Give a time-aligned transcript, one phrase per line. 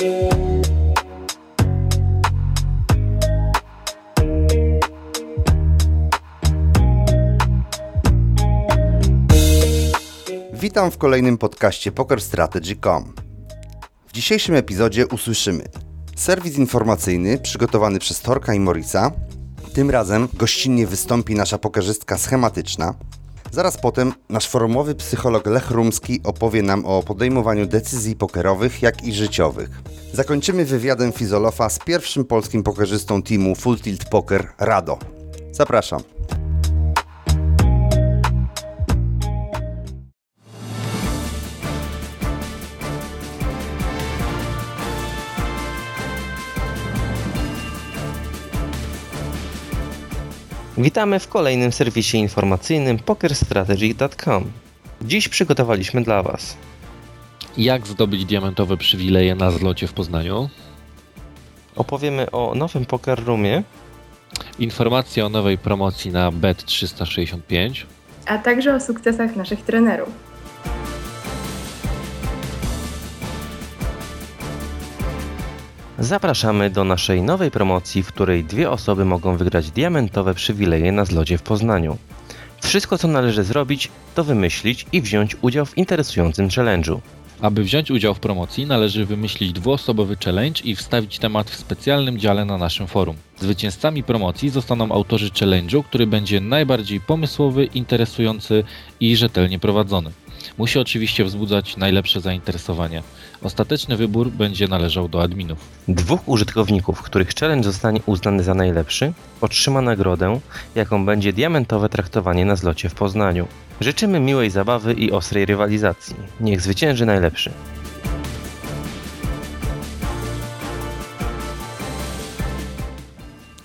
[0.00, 0.10] Witam
[10.90, 13.14] w kolejnym podcaście PokerStrategy.com.
[14.06, 15.64] W dzisiejszym epizodzie usłyszymy
[16.16, 19.12] serwis informacyjny przygotowany przez Torka i Morisa.
[19.74, 22.94] Tym razem gościnnie wystąpi nasza pokerzystka schematyczna.
[23.50, 29.12] Zaraz potem nasz forumowy psycholog Lech Rumski opowie nam o podejmowaniu decyzji pokerowych, jak i
[29.12, 29.70] życiowych.
[30.12, 34.98] Zakończymy wywiadem Fizolofa z pierwszym polskim pokerzystą teamu Full Tilt Poker, Rado.
[35.52, 36.02] Zapraszam.
[50.80, 54.52] Witamy w kolejnym serwisie informacyjnym pokerstrategy.com.
[55.02, 56.56] Dziś przygotowaliśmy dla Was
[57.56, 60.48] Jak zdobyć diamentowe przywileje na zlocie w Poznaniu?
[61.76, 63.62] opowiemy o nowym Poker Roomie,
[64.58, 67.84] Informacje o nowej promocji na Bet365
[68.26, 70.08] a także o sukcesach naszych trenerów.
[76.00, 81.38] Zapraszamy do naszej nowej promocji, w której dwie osoby mogą wygrać diamentowe przywileje na zlocie
[81.38, 81.96] w Poznaniu.
[82.62, 86.98] Wszystko co należy zrobić, to wymyślić i wziąć udział w interesującym challenge'u.
[87.40, 92.44] Aby wziąć udział w promocji, należy wymyślić dwuosobowy challenge i wstawić temat w specjalnym dziale
[92.44, 93.16] na naszym forum.
[93.38, 98.64] Zwycięzcami promocji zostaną autorzy challenge'u, który będzie najbardziej pomysłowy, interesujący
[99.00, 100.10] i rzetelnie prowadzony.
[100.58, 103.02] Musi oczywiście wzbudzać najlepsze zainteresowanie.
[103.42, 105.58] Ostateczny wybór będzie należał do adminów.
[105.88, 110.40] Dwóch użytkowników, których challenge zostanie uznany za najlepszy, otrzyma nagrodę,
[110.74, 113.46] jaką będzie diamentowe traktowanie na zlocie w Poznaniu.
[113.80, 116.16] Życzymy miłej zabawy i ostrej rywalizacji.
[116.40, 117.50] Niech zwycięży najlepszy.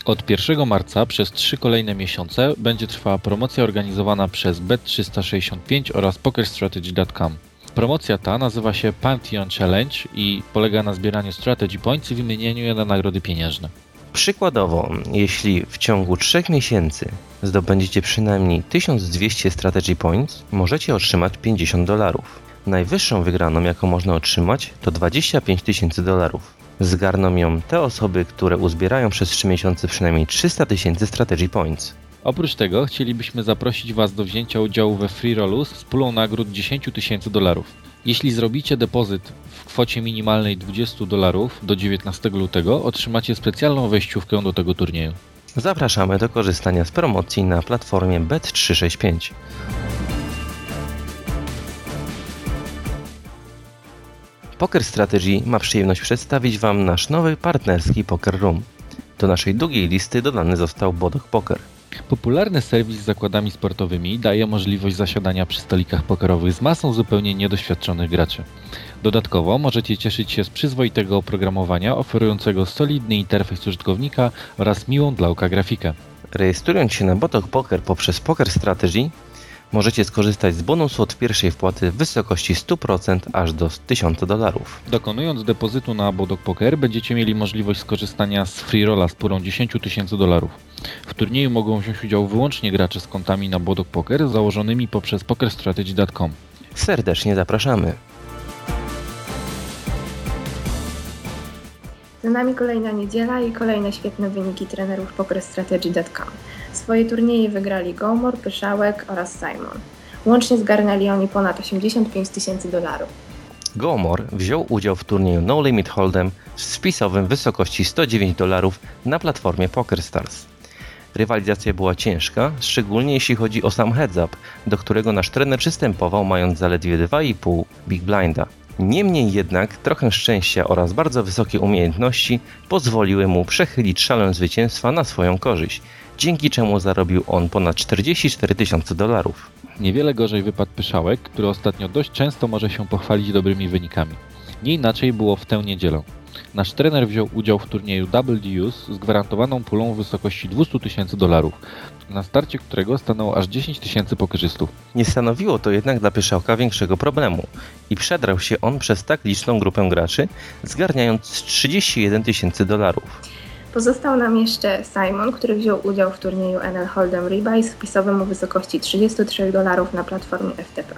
[0.05, 7.35] Od 1 marca przez trzy kolejne miesiące będzie trwała promocja organizowana przez Bet365 oraz PokerStrategy.com.
[7.75, 12.73] Promocja ta nazywa się Pantheon Challenge i polega na zbieraniu strategy points i wymienieniu je
[12.73, 13.69] na nagrody pieniężne.
[14.13, 17.09] Przykładowo, jeśli w ciągu 3 miesięcy
[17.43, 22.39] zdobędziecie przynajmniej 1200 strategy points, możecie otrzymać 50 dolarów.
[22.67, 26.54] Najwyższą wygraną, jaką można otrzymać, to 25 tysięcy dolarów.
[26.79, 31.93] Zgarną ją te osoby, które uzbierają przez 3 miesiące przynajmniej 300 tysięcy strategy points.
[32.23, 36.89] Oprócz tego chcielibyśmy zaprosić Was do wzięcia udziału we free rollu z pulą nagród 10
[36.93, 37.65] tysięcy dolarów.
[38.05, 44.53] Jeśli zrobicie depozyt w kwocie minimalnej 20 dolarów do 19 lutego, otrzymacie specjalną wejściówkę do
[44.53, 45.13] tego turnieju.
[45.55, 49.31] Zapraszamy do korzystania z promocji na platformie Bet365.
[54.57, 58.61] Poker Strategy ma przyjemność przedstawić Wam nasz nowy partnerski Poker Room.
[59.19, 61.59] Do naszej długiej listy dodany został Bodok Poker.
[62.09, 68.09] Popularny serwis z zakładami sportowymi daje możliwość zasiadania przy stolikach pokerowych z masą zupełnie niedoświadczonych
[68.09, 68.43] graczy.
[69.03, 75.49] Dodatkowo możecie cieszyć się z przyzwoitego oprogramowania oferującego solidny interfejs użytkownika oraz miłą dla oka
[75.49, 75.93] grafikę.
[76.31, 79.09] Rejestrując się na Bodok Poker poprzez Poker Strategy,
[79.75, 84.81] możecie skorzystać z bonusu od pierwszej wpłaty w wysokości 100% aż do 1000 dolarów.
[84.87, 89.71] Dokonując depozytu na Bodok Poker będziecie mieli możliwość skorzystania z free rolla z pulą 10
[89.81, 90.51] tysięcy dolarów.
[91.07, 96.31] W turnieju mogą wziąć udział wyłącznie gracze z kontami na Bodok Poker założonymi poprzez pokerstrategy.com.
[96.75, 97.93] Serdecznie zapraszamy.
[102.23, 106.27] Za nami kolejna niedziela i kolejne świetne wyniki trenerów PokerStrategy.com.
[106.85, 109.77] Swoje turnieje wygrali Gomor, Pyszałek oraz Simon.
[110.25, 113.09] Łącznie zgarnęli oni ponad 85 tysięcy dolarów.
[113.75, 116.29] Gomor wziął udział w turnieju No Limit Hold'em
[117.09, 120.45] w wysokości 109 dolarów na platformie PokerStars.
[121.15, 124.29] Rywalizacja była ciężka, szczególnie jeśli chodzi o sam heads up,
[124.67, 128.45] do którego nasz trener przystępował mając zaledwie 2,5 Big Blinda.
[128.79, 132.39] Niemniej jednak trochę szczęścia oraz bardzo wysokie umiejętności
[132.69, 135.81] pozwoliły mu przechylić szalę zwycięstwa na swoją korzyść,
[136.17, 139.51] dzięki czemu zarobił on ponad 44 tysiące dolarów.
[139.79, 144.15] Niewiele gorzej wypadł Pyszałek, który ostatnio dość często może się pochwalić dobrymi wynikami.
[144.63, 146.01] Nie inaczej było w tę niedzielę.
[146.53, 151.17] Nasz trener wziął udział w turnieju Double Deuce z gwarantowaną pulą w wysokości 200 tysięcy
[151.17, 151.53] dolarów,
[152.09, 154.69] na starcie którego stanęło aż 10 tysięcy pokerzystów.
[154.95, 157.47] Nie stanowiło to jednak dla Pyszałka większego problemu
[157.89, 160.27] i przedrał się on przez tak liczną grupę graczy,
[160.63, 163.21] zgarniając 31 tysięcy dolarów.
[163.75, 168.25] Pozostał nam jeszcze Simon, który wziął udział w turnieju NL Hold'em Rebuy z wpisowym o
[168.25, 170.95] wysokości 33 dolarów na platformie FTP.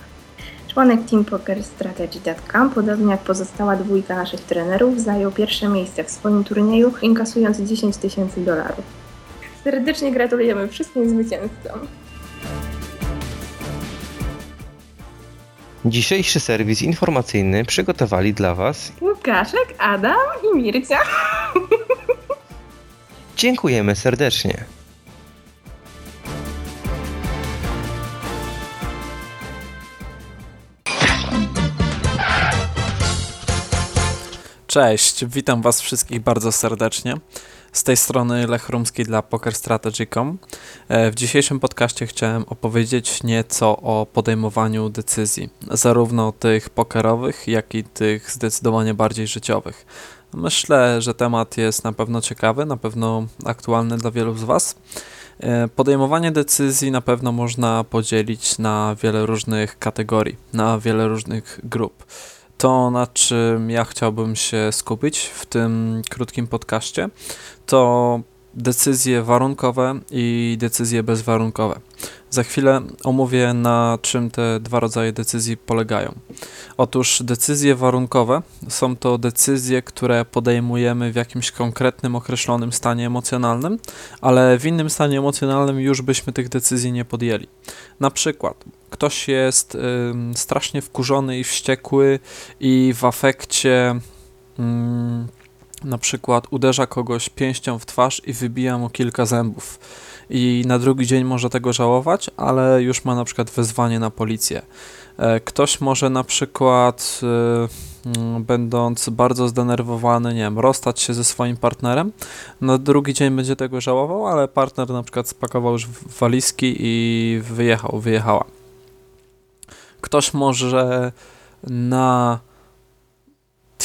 [0.68, 6.44] Członek Team Poker Strategy.com, podobnie jak pozostała dwójka naszych trenerów, zajął pierwsze miejsce w swoim
[6.44, 8.85] turnieju, inkasując 10 tysięcy dolarów.
[9.63, 11.79] Serdecznie gratulujemy wszystkim zwycięzcom.
[15.85, 18.91] Dzisiejszy serwis informacyjny przygotowali dla Was.
[19.01, 20.15] Łukaszek, Adam
[20.53, 21.00] i Mircia.
[23.38, 24.66] Dziękujemy serdecznie.
[34.68, 37.16] Cześć, witam Was wszystkich bardzo serdecznie.
[37.72, 40.38] Z tej strony Lech Rumski dla PokerStrategy.com.
[40.89, 47.84] E, W dzisiejszym podcaście chciałem opowiedzieć nieco o podejmowaniu decyzji, zarówno tych pokerowych, jak i
[47.84, 49.86] tych zdecydowanie bardziej życiowych.
[50.38, 54.75] Myślę, że temat jest na pewno ciekawy, na pewno aktualny dla wielu z Was.
[55.39, 62.06] E, Podejmowanie decyzji na pewno można podzielić na wiele różnych kategorii, na wiele różnych grup.
[62.57, 67.10] To, na czym ja chciałbym się skupić w tym krótkim podcaście,
[67.66, 68.19] to
[68.57, 71.80] decyzje warunkowe i decyzje bezwarunkowe.
[72.30, 76.15] Za chwilę omówię, na czym te dwa rodzaje decyzji polegają.
[76.77, 83.80] Otóż decyzje warunkowe są to decyzje, które podejmujemy w jakimś konkretnym, określonym stanie emocjonalnym,
[84.21, 87.48] ale w innym stanie emocjonalnym już byśmy tych decyzji nie podjęli.
[88.00, 92.19] Na przykład, ktoś jest ym, strasznie wkurzony i wściekły
[92.60, 94.00] i w afekcie
[95.83, 99.79] na przykład uderza kogoś pięścią w twarz i wybija mu kilka zębów.
[100.29, 104.62] I na drugi dzień może tego żałować, ale już ma na przykład wezwanie na policję.
[105.18, 111.24] E, Ktoś może na przykład, y, mm, będąc bardzo zdenerwowany, nie wiem, rozstać się ze
[111.24, 112.12] swoim partnerem.
[112.62, 115.88] Na drugi dzień będzie tego żałował, ale partner na przykład spakował już
[116.19, 118.44] walizki i wyjechał, wyjechała.
[120.01, 121.12] Ktoś może
[121.63, 122.39] na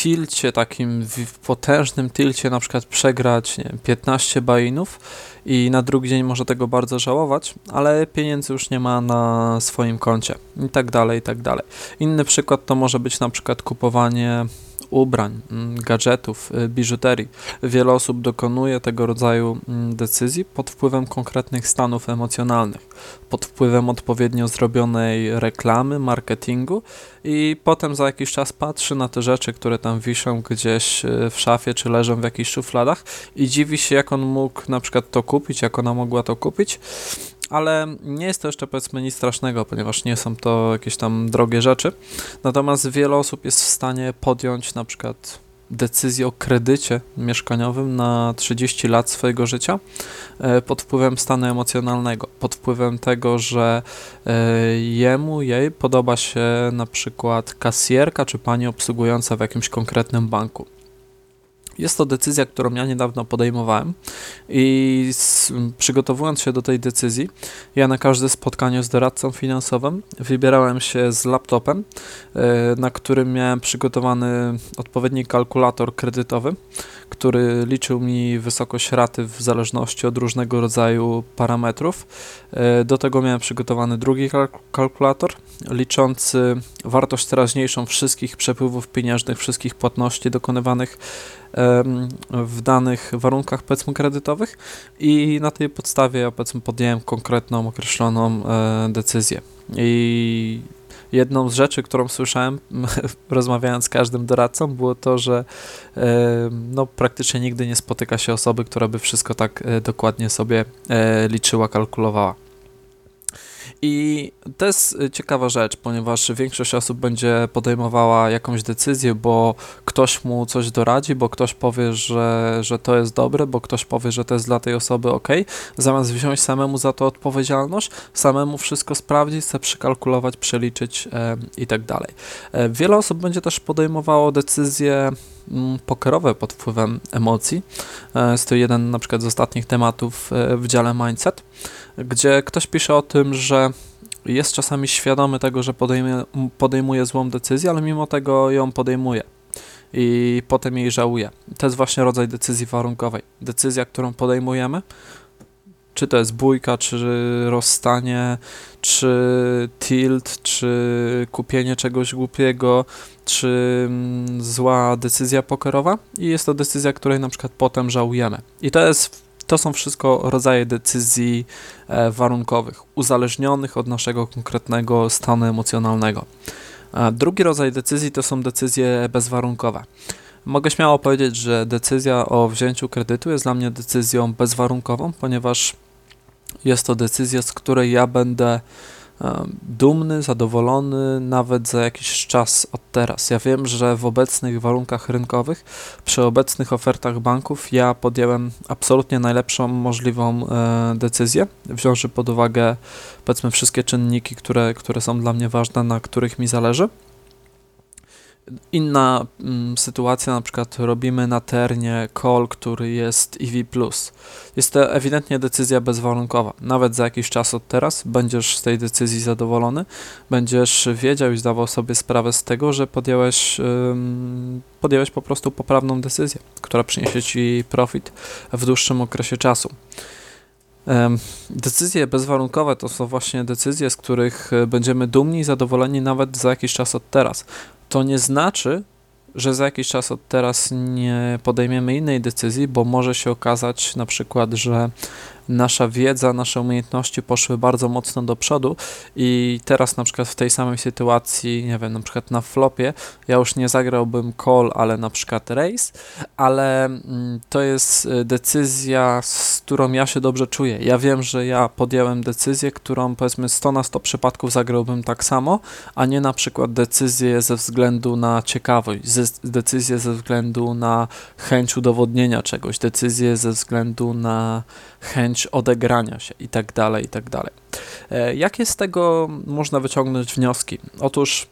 [0.03, 1.07] tilcie, takim
[1.47, 5.01] potężnym tilcie na przykład przegrać nie wiem, 15 bainów
[5.47, 9.99] i na drugi dzień może tego bardzo żałować, ale pieniędzy już nie ma na swoim
[9.99, 10.35] koncie
[10.67, 11.65] i tak dalej, i tak dalej.
[12.01, 14.47] Inny przykład to może być na przykład kupowanie
[14.93, 17.29] ubrań, mm, gadżetów, y, biżuterii.
[17.63, 22.87] Wiele osób dokonuje tego rodzaju mm, decyzji pod wpływem konkretnych stanów emocjonalnych,
[23.31, 26.83] pod wpływem odpowiednio zrobionej reklamy, marketingu
[27.25, 31.41] i potem za jakiś czas patrzy na te rzeczy, które tam wiszą gdzieś y, w
[31.41, 33.05] szafie czy leżą w jakichś szufladach
[33.37, 36.81] i dziwi się, jak on mógł na przykład to kupić, jak ona mogła to kupić.
[37.53, 41.63] Ale nie jest to jeszcze powiedzmy nic strasznego, ponieważ nie są to jakieś tam drogie
[41.63, 41.93] rzeczy.
[42.45, 45.39] Natomiast wiele osób jest w stanie podjąć na przykład
[45.71, 49.79] decyzję o kredycie mieszkaniowym na 30 lat swojego życia
[50.39, 53.83] e, pod wpływem stanu emocjonalnego, pod wpływem tego, że
[54.27, 54.33] e,
[54.81, 56.41] jemu, jej podoba się
[56.73, 60.67] na przykład kasjerka czy pani obsługująca w jakimś konkretnym banku.
[61.79, 63.93] Jest to decyzja, którą ja niedawno podejmowałem
[64.49, 67.29] i z, przygotowując się do tej decyzji,
[67.77, 71.85] ja na każde spotkanie z doradcą finansowym wybierałem się z laptopem,
[72.37, 72.43] e,
[72.77, 76.55] na którym miałem przygotowany odpowiedni kalkulator kredytowy,
[77.13, 82.07] który liczył mi wysokość raty w zależności od różnego rodzaju parametrów.
[82.53, 85.33] E, Do tego miałem przygotowany drugi kalk- kalkulator
[85.71, 90.99] liczący wartość teraźniejszą wszystkich przepływów pieniężnych, wszystkich płatności dokonywanych
[92.31, 94.59] w danych warunkach powiedzmy kredytowych
[95.01, 99.41] i na tej podstawie ja powiedzmy podjąłem konkretną, określoną e, decyzję.
[99.77, 100.61] I
[101.13, 102.59] jedną z rzeczy, którą słyszałem
[103.31, 105.45] rozmawiając z każdym doradcą było to, że
[106.51, 111.29] no, praktycznie nigdy nie spotyka się osoby, która by wszystko tak e, dokładnie sobie e,
[111.29, 112.35] liczyła, kalkulowała.
[113.83, 119.55] I to jest y, ciekawa rzecz, ponieważ większość osób będzie podejmowała jakąś decyzję, bo
[119.85, 124.13] ktoś mu coś doradzi, bo ktoś powie, że, że to jest dobre, bo ktoś powie,
[124.13, 125.29] że to jest dla tej osoby ok,
[125.77, 131.09] zamiast wziąć samemu za to odpowiedzialność, samemu wszystko sprawdzić, sobie przekalkulować, przeliczyć
[131.57, 132.09] i tak dalej.
[132.53, 135.11] E, wiele osób będzie też podejmowało decyzje
[135.51, 137.63] mm, pokerowe pod wpływem emocji.
[138.15, 141.43] E, Jest to jeden na przykład z ostatnich tematów e, w dziale Mindset,
[141.99, 143.52] gdzie ktoś pisze o tym, że
[144.27, 146.25] jest czasami świadomy tego, że podejmuje,
[146.59, 149.23] podejmuje złą decyzję, ale mimo tego ją podejmuje
[149.93, 151.31] i potem jej żałuje.
[151.59, 153.23] To jest właśnie rodzaj decyzji warunkowej.
[153.41, 154.83] Decyzja, którą podejmujemy,
[155.95, 157.07] czy to jest bójka, czy
[157.51, 158.39] rozstanie,
[158.81, 162.85] czy tilt, czy kupienie czegoś głupiego,
[163.25, 168.39] czy mm, zła decyzja pokerowa i jest to decyzja, której na przykład potem żałujemy.
[168.63, 171.47] I to jest to są wszystko rodzaje decyzji
[171.89, 176.25] e, warunkowych, uzależnionych od naszego konkretnego stanu emocjonalnego.
[176.93, 179.85] A drugi rodzaj decyzji to są decyzje bezwarunkowe.
[180.45, 185.77] Mogę śmiało powiedzieć, że decyzja o wzięciu kredytu jest dla mnie decyzją bezwarunkową, ponieważ
[186.65, 188.61] jest to decyzja, z której ja będę
[189.63, 193.31] dumny, zadowolony nawet za jakiś czas od teraz.
[193.31, 195.65] Ja wiem, że w obecnych warunkach rynkowych,
[196.05, 202.77] przy obecnych ofertach banków, ja podjąłem absolutnie najlepszą możliwą e, decyzję, wziąwszy pod uwagę
[203.25, 206.89] powiedzmy wszystkie czynniki, które, które są dla mnie ważne, na których mi zależy.
[208.73, 213.65] Inna mm, sytuacja, na przykład robimy na ternie call, który jest EV+.
[214.57, 216.53] Jest to ewidentnie decyzja bezwarunkowa.
[216.61, 219.85] Nawet za jakiś czas od teraz będziesz z tej decyzji zadowolony,
[220.31, 226.01] będziesz wiedział i zdawał sobie sprawę z tego, że podjąłeś, ym, podjąłeś po prostu poprawną
[226.01, 228.13] decyzję, która przyniesie Ci profit
[228.53, 229.69] w dłuższym okresie czasu.
[231.51, 236.73] Decyzje bezwarunkowe to są właśnie decyzje, z których będziemy dumni i zadowoleni nawet za jakiś
[236.73, 237.45] czas od teraz
[237.93, 238.83] to nie znaczy,
[239.35, 244.07] że za jakiś czas od teraz nie podejmiemy innej decyzji, bo może się okazać na
[244.07, 244.91] przykład, że
[245.49, 248.77] nasza wiedza, nasze umiejętności poszły bardzo mocno do przodu
[249.17, 252.95] i teraz na przykład w tej samej sytuacji, nie wiem, na przykład na flopie,
[253.29, 255.93] ja już nie zagrałbym call, ale na przykład race,
[256.37, 260.79] ale mm, to jest y, decyzja, z którą ja się dobrze czuję.
[260.79, 265.61] Ja wiem, że ja podjąłem decyzję, którą powiedzmy 100 na 100 przypadków zagrałbym tak samo,
[265.95, 269.01] a nie na przykład decyzję ze względu na ciekawość,
[269.45, 274.63] decyzję ze względu na chęć udowodnienia czegoś, decyzję ze względu na
[275.03, 277.53] chęć odegrania się i tak dalej, i tak dalej.
[278.11, 280.79] E, jakie z tego można wyciągnąć wnioski?
[281.01, 281.47] Otóż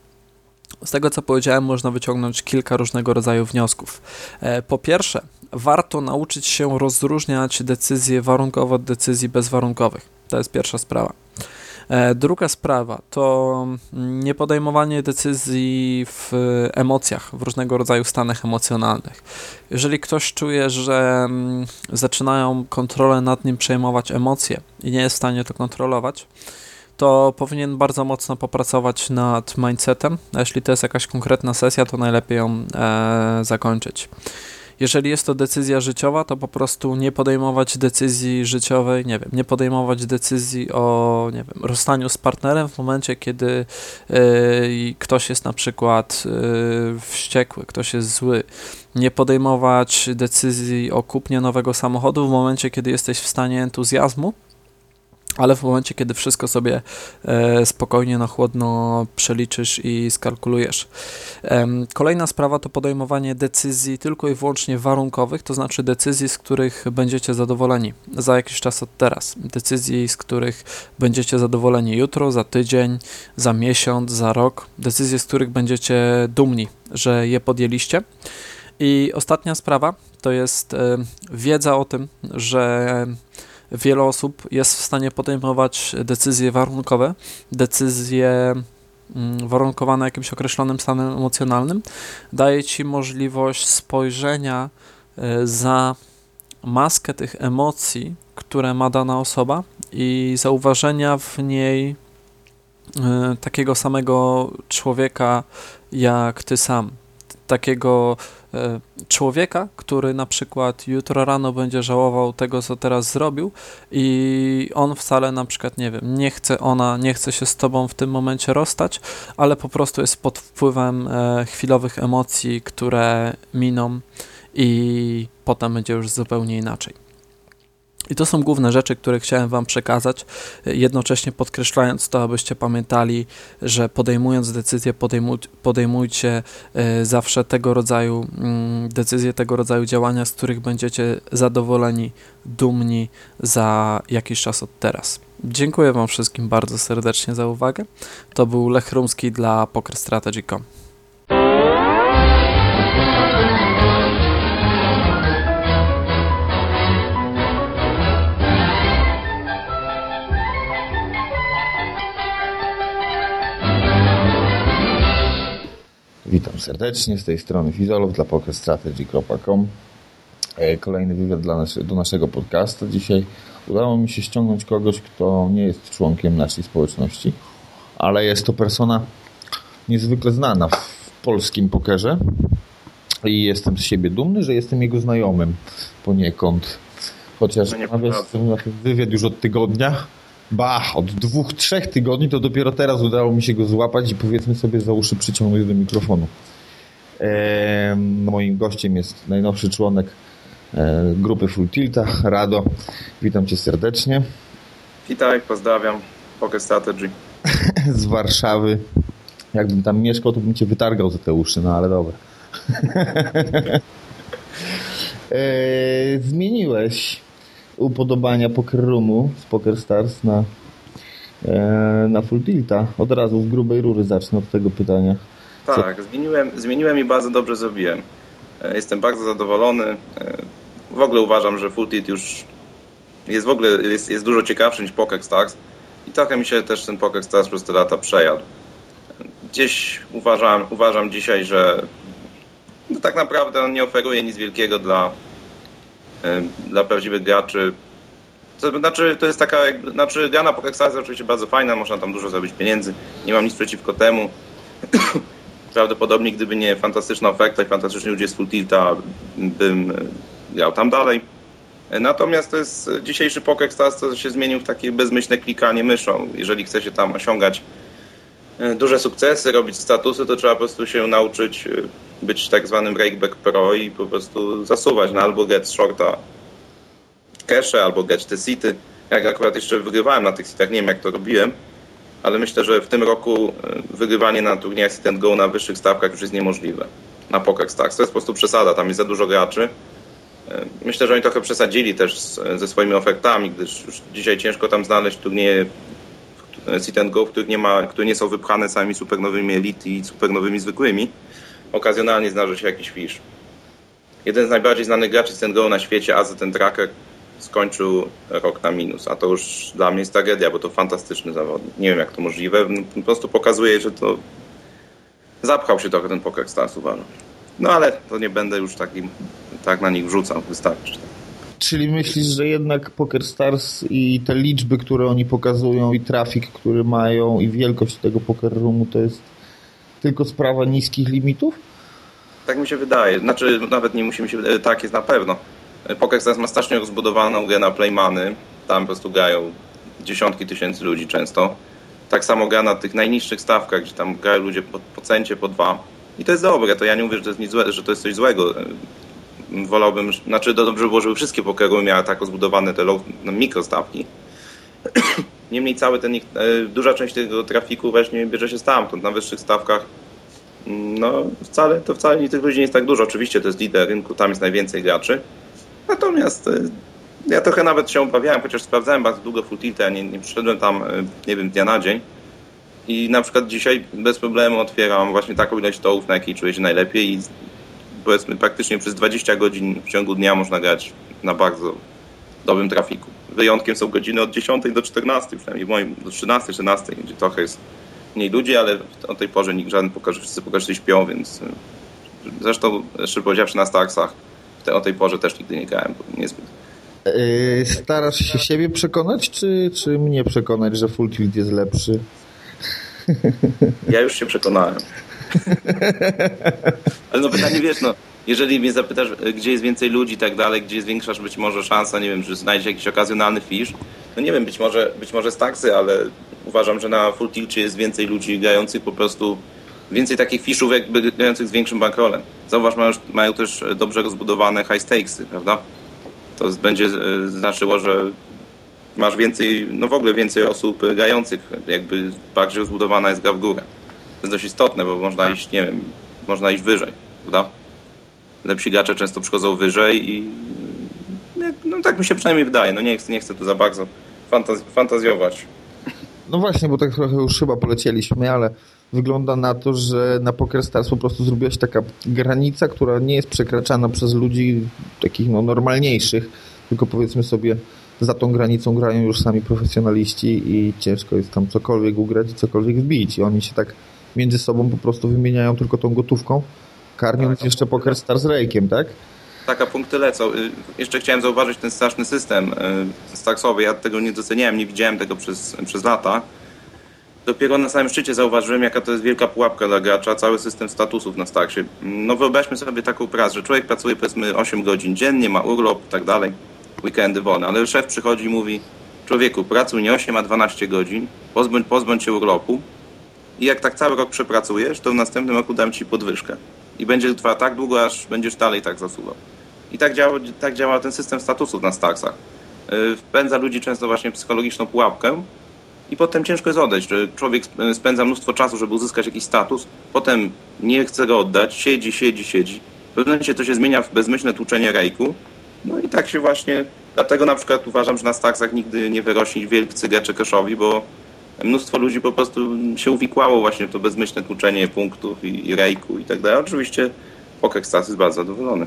[0.84, 4.02] z tego, co powiedziałem, można wyciągnąć kilka różnego rodzaju wniosków.
[4.40, 10.08] E, po pierwsze, warto nauczyć się rozróżniać decyzje warunkowe od decyzji bezwarunkowych.
[10.28, 11.12] To jest pierwsza sprawa.
[11.90, 16.32] E, druga sprawa to niepodejmowanie decyzji w
[16.74, 19.22] emocjach, w różnego rodzaju stanach emocjonalnych.
[19.70, 25.16] Jeżeli ktoś czuje, że mm, zaczynają kontrolę nad nim przejmować emocje i nie jest w
[25.16, 26.26] stanie to kontrolować,
[26.96, 30.18] to powinien bardzo mocno popracować nad mindsetem.
[30.36, 34.08] A jeśli to jest jakaś konkretna sesja, to najlepiej ją e, zakończyć.
[34.80, 39.44] Jeżeli jest to decyzja życiowa, to po prostu nie podejmować decyzji życiowej, nie wiem, nie
[39.44, 43.66] podejmować decyzji o, nie wiem, rozstaniu z partnerem w momencie, kiedy
[44.10, 48.42] yy, ktoś jest na przykład yy, wściekły, ktoś jest zły.
[48.94, 54.32] Nie podejmować decyzji o kupnie nowego samochodu w momencie, kiedy jesteś w stanie entuzjazmu,
[55.40, 56.82] ale w momencie, kiedy wszystko sobie
[57.24, 60.88] e, spokojnie, na chłodno przeliczysz i skalkulujesz.
[61.94, 67.34] Kolejna sprawa to podejmowanie decyzji tylko i wyłącznie warunkowych, to znaczy decyzji, z których będziecie
[67.34, 69.34] zadowoleni za jakiś czas od teraz.
[69.36, 70.64] Decyzji, z których
[70.98, 72.98] będziecie zadowoleni jutro, za tydzień,
[73.36, 74.66] za miesiąc, za rok.
[74.78, 78.02] Decyzje, z których będziecie dumni, że je podjęliście.
[78.80, 80.98] I ostatnia sprawa to jest e,
[81.32, 83.06] wiedza o tym, że
[83.72, 87.14] wiele osób jest w stanie podejmować decyzje warunkowe,
[87.52, 88.54] decyzje
[89.16, 91.82] mm, warunkowane jakimś określonym stanem emocjonalnym,
[92.32, 94.70] daje ci możliwość spojrzenia
[95.18, 95.94] e, za
[96.64, 99.62] maskę tych emocji, które ma dana osoba
[99.92, 101.96] i zauważenia w niej
[103.00, 105.44] e, takiego samego człowieka
[105.92, 106.90] jak ty sam.
[107.50, 108.16] Takiego
[108.54, 113.52] E, człowieka, który na przykład jutro rano będzie żałował tego, co teraz zrobił
[113.92, 117.88] i on wcale na przykład, nie wiem, nie chce, ona nie chce się z tobą
[117.88, 119.00] w tym momencie rozstać,
[119.36, 124.00] ale po prostu jest pod wpływem e, chwilowych emocji, które miną
[124.54, 127.09] i potem będzie już zupełnie inaczej.
[128.10, 130.26] I to są główne rzeczy, które chciałem Wam przekazać,
[130.66, 133.26] jednocześnie podkreślając to, abyście pamiętali,
[133.62, 136.42] że podejmując decyzje, podejmuj, podejmujcie
[136.74, 142.12] e, zawsze tego rodzaju mm, decyzje, tego rodzaju działania, z których będziecie zadowoleni,
[142.46, 143.08] dumni
[143.40, 145.20] za jakiś czas od teraz.
[145.44, 147.84] Dziękuję Wam wszystkim bardzo serdecznie za uwagę.
[148.34, 150.79] To był Lech Rumski dla PokerStrategy.com.
[166.30, 169.66] Witam serdecznie z tej strony Fizolów dla PokerStrategy.com
[170.56, 172.88] e, Kolejny wywiad dla nasze, do naszego podcastu.
[172.88, 173.24] Dzisiaj
[173.68, 177.32] udało mi się ściągnąć kogoś, kto nie jest członkiem naszej społeczności,
[177.98, 179.02] ale jest to persona
[179.88, 182.18] niezwykle znana w polskim pokerze
[183.24, 185.54] i jestem z siebie dumny, że jestem jego znajomym
[186.04, 186.78] poniekąd.
[187.40, 190.06] Chociaż no nawiasem wywiad już od tygodnia,
[190.50, 194.54] Bah, od dwóch, trzech tygodni to dopiero teraz udało mi się go złapać i powiedzmy
[194.54, 196.26] sobie za uszy przyciągnąć do mikrofonu.
[197.20, 200.06] E, moim gościem jest najnowszy członek
[200.74, 202.64] e, grupy Full Tilta, Rado.
[203.22, 204.22] Witam cię serdecznie.
[205.08, 206.00] Witaj, pozdrawiam.
[206.40, 207.10] Poker Strategy.
[207.94, 208.78] Z Warszawy.
[209.54, 212.12] Jakbym tam mieszkał, to bym cię wytargał za te uszy, no ale dobra.
[215.30, 217.20] e, zmieniłeś
[217.80, 220.44] upodobania Poker Roomu z Poker Stars na,
[221.44, 222.86] e, na Full Tilta.
[222.98, 225.14] Od razu w grubej rury zacznę od tego pytania.
[225.66, 228.02] Tak, zmieniłem, zmieniłem i bardzo dobrze zrobiłem.
[228.62, 229.84] E, Jestem bardzo zadowolony.
[229.84, 229.96] E,
[230.90, 232.44] W ogóle uważam, że Full Tilt już
[233.28, 235.56] jest w ogóle jest, jest dużo ciekawszy niż Poker Stars
[236.08, 238.40] i trochę mi się też ten Poker Stars przez te lata przejadł.
[239.52, 241.82] Gdzieś uważam, uważam dzisiaj, że
[242.90, 245.10] no tak naprawdę on nie oferuje nic wielkiego dla,
[246.68, 247.72] dla prawdziwych graczy.
[248.60, 251.76] To znaczy, to jest taka, jakby- znaczy gra na Poker Stars jest oczywiście bardzo fajna,
[251.76, 252.94] można tam dużo zrobić pieniędzy,
[253.26, 254.30] nie mam nic przeciwko temu.
[255.74, 258.96] Prawdopodobnie gdyby nie fantastyczna oferta i fantastyczni ludzie z Full Tilta,
[259.36, 259.94] bym e,
[260.54, 261.20] grał tam dalej.
[261.90, 265.84] E, Natomiast to jest e, dzisiejszy Poker Stars, to się zmienił w takie bezmyślne klikanie
[265.84, 266.28] myszą.
[266.34, 267.62] Jeżeli chce się tam osiągać
[268.76, 271.68] duże sukcesy, robić statusy, to trzeba po prostu się nauczyć
[272.22, 276.16] być tak zwanym breakback pro i po prostu zasuwać na albo get shorta
[277.46, 278.74] cache, albo get te sity.
[279.10, 281.52] Jak akurat jeszcze wygrywałem na tych sitach, nie wiem jak to robiłem,
[282.22, 285.78] ale myślę, że w tym roku e, wygrywanie na turniejach sit and go na wyższych
[285.78, 286.86] stawkach już jest niemożliwe.
[287.30, 287.96] Na Poker Stars.
[287.96, 289.68] To jest po prostu przesada, tam jest za dużo graczy.
[290.48, 292.20] E, Myślę, że oni trochę przesadzili też
[292.56, 297.48] ze swoimi ofertami, gdyż już dzisiaj ciężko tam znaleźć turnieje w- sit and go, których
[297.48, 301.10] nie ma, które nie są wypchane samymi supernowymi elity i supernowymi zwykłymi.
[301.72, 303.18] Okazjonalnie zdarzy się jakiś fisz.
[304.24, 306.88] Jeden z najbardziej znanych graczy sit and go na świecie, AZ ten Tracker,
[307.38, 311.78] skończył rok na minus, a to już dla mnie jest tragedia, bo to fantastyczny zawodnik.
[311.78, 314.18] Nie wiem jak to możliwe, po prostu pokazuje, że to
[315.42, 317.04] zapchał się trochę ten Poker Stars uważam.
[317.58, 319.08] No ale to nie będę już takim,
[319.64, 320.98] tak na nich wrzucał, wystarczy.
[321.58, 326.84] Czyli myślisz, że jednak Poker Stars i te liczby, które oni pokazują i trafik, który
[326.84, 329.22] mają i wielkość tego Poker Roomu to jest
[330.00, 331.54] tylko sprawa niskich limitów?
[332.46, 333.18] Tak mi się wydaje.
[333.18, 335.36] Znaczy, nawet nie musimy się tak jest na pewno.
[336.00, 338.34] Poker Stars ma strasznie rozbudowaną grę na playmany.
[338.68, 339.52] Tam po prostu grają
[340.04, 341.54] dziesiątki tysięcy ludzi często.
[342.08, 345.48] Tak samo gra na tych najniższych stawkach, gdzie tam grają ludzie po, po centie, po
[345.48, 345.78] dwa.
[346.18, 347.92] I to jest dobre, to ja nie mówię, że to jest, nic złe, że to
[347.92, 348.54] jest coś złego.
[349.66, 354.06] Wolałbym, znaczy dobrze by było, żeby wszystkie pokery miały tak rozbudowane te low, no, mikrostawki.
[355.52, 356.20] Niemniej cały ten, e,
[356.68, 359.86] duża część tego trafiku właśnie bierze się stamtąd, na wyższych stawkach.
[360.66, 363.02] No, wcale, to wcale nie tych ludzi nie jest tak dużo.
[363.02, 365.20] Oczywiście to jest lider rynku, tam jest najwięcej graczy.
[365.88, 366.60] Natomiast e,
[367.26, 370.82] ja trochę nawet się obawiałem, chociaż sprawdzałem bardzo długo full tilta, nie, nie przyszedłem tam,
[370.82, 370.86] e,
[371.26, 372.00] nie wiem, dnia na dzień.
[372.88, 376.60] I na przykład dzisiaj bez problemu otwieram właśnie taką ilość stołów, na jakiej czuję się
[376.60, 377.20] najlepiej i
[378.04, 381.74] powiedzmy praktycznie przez 20 godzin w ciągu dnia można grać na bardzo
[382.46, 383.10] dobrym trafiku.
[383.36, 387.42] Wyjątkiem są godziny od 10 do 14, przynajmniej w moim, do 13, 14, gdzie trochę
[387.42, 387.58] jest
[388.16, 391.44] mniej ludzi, ale o tej porze nikt żaden pokaże, wszyscy pokaże śpią, więc y,
[392.40, 394.12] zresztą, jeszcze powiedziawszy na Starsach,
[394.64, 396.44] te, o tej porze też nigdy nie grałem, bo niezbyt.
[397.06, 401.98] Yy, starasz się siebie przekonać, czy, czy mnie przekonać, że Full Tilt jest lepszy?
[403.88, 404.74] Ja już się przekonałem.
[407.12, 407.94] Ale no pytanie, wiesz, no,
[408.26, 411.64] jeżeli mnie zapytasz, y, gdzie jest więcej ludzi i tak dalej, gdzie większa być może
[411.64, 413.72] szansa, nie wiem, że znajdziesz jakiś okazjonalny fisz,
[414.16, 415.98] no nie wiem, być może, być może Starsy, ale
[416.44, 419.38] uważam, że na Full Tilcie jest więcej ludzi grających po prostu,
[419.90, 422.22] więcej takich fiszów jakby grających z większym bankrolem.
[422.48, 425.58] Zauważ, mają, mają też dobrze rozbudowane high stakesy, prawda?
[426.38, 428.10] To będzie e, znaczyło, że
[428.96, 433.62] masz więcej, no w ogóle więcej osób grających, jakby bardziej rozbudowana jest gra w górę.
[434.20, 435.80] To jest dość istotne, bo można iść, nie wiem,
[436.28, 437.50] można iść wyżej, prawda?
[438.44, 440.24] Lepsi gracze często przychodzą wyżej i
[441.64, 443.86] no tak mi się przynajmniej wydaje, no nie nie chcę tu za bardzo
[444.30, 445.46] fantaz- fantazjować.
[446.30, 448.50] No właśnie, bo tak trochę już chyba polecieliśmy, ale
[448.92, 453.14] wygląda na to, że na Poker Stars po prostu zrobiła się taka granica, która nie
[453.14, 454.60] jest przekraczana przez ludzi
[455.02, 456.30] takich no, normalniejszych,
[456.68, 457.56] tylko powiedzmy sobie
[458.00, 462.76] za tą granicą grają już sami profesjonaliści i ciężko jest tam cokolwiek ugrać i cokolwiek
[462.76, 463.18] wbić.
[463.18, 463.74] I oni się tak
[464.16, 466.42] między sobą po prostu wymieniają tylko tą gotówką,
[467.00, 467.44] karmiąc Tak.
[467.44, 468.86] jeszcze Poker Stars rejkiem, tak?
[469.46, 470.34] Tak, a punkty lecą.
[470.34, 472.52] Y, Jeszcze chciałem zauważyć ten straszny system
[473.12, 473.62] y, starsowy.
[473.62, 476.22] Ja tego nie doceniałem, nie widziałem tego przez, przez lata.
[477.26, 481.16] Dopiero na samym szczycie zauważyłem, jaka to jest wielka pułapka dla gracza, cały system statusów
[481.16, 481.64] na starcie.
[481.82, 485.90] No wyobraźmy sobie taką pracę, że człowiek pracuje powiedzmy 8 godzin dziennie, ma urlop i
[485.90, 486.32] tak dalej,
[486.84, 488.60] weekendy wolne, ale szef przychodzi i mówi
[489.06, 492.60] człowieku, pracuj nie 8, a 12 godzin, pozbądź, pozbądź się urlopu
[493.40, 496.36] i jak tak cały rok przepracujesz, to w następnym roku dam ci podwyżkę.
[496.80, 499.14] I będzie trwała tak długo, aż będziesz dalej tak zasuwał.
[499.72, 502.14] I tak działa, tak działa ten system statusów na Starsach.
[502.72, 505.22] Yy, Wpędza ludzi często właśnie psychologiczną pułapkę
[505.90, 506.88] i potem ciężko jest odejść.
[507.16, 511.92] Człowiek sp- spędza mnóstwo czasu, żeby uzyskać jakiś status, potem nie chce go oddać, siedzi,
[511.92, 512.60] siedzi, siedzi.
[512.92, 515.14] W pewnym momencie to się zmienia w bezmyślne tłuczenie rejku.
[515.64, 516.64] No i tak się właśnie,
[516.94, 520.82] dlatego na przykład uważam, że na Starsach nigdy nie wyrośnie wielcy gracze Keszowi, bo
[521.44, 522.40] mnóstwo ludzi po prostu
[522.76, 526.40] się uwikłało właśnie w to bezmyślne tłuczenie punktów i, i rejku i tak dalej.
[526.40, 526.90] Oczywiście
[527.40, 528.66] Poker Stars jest bardzo zadowolony.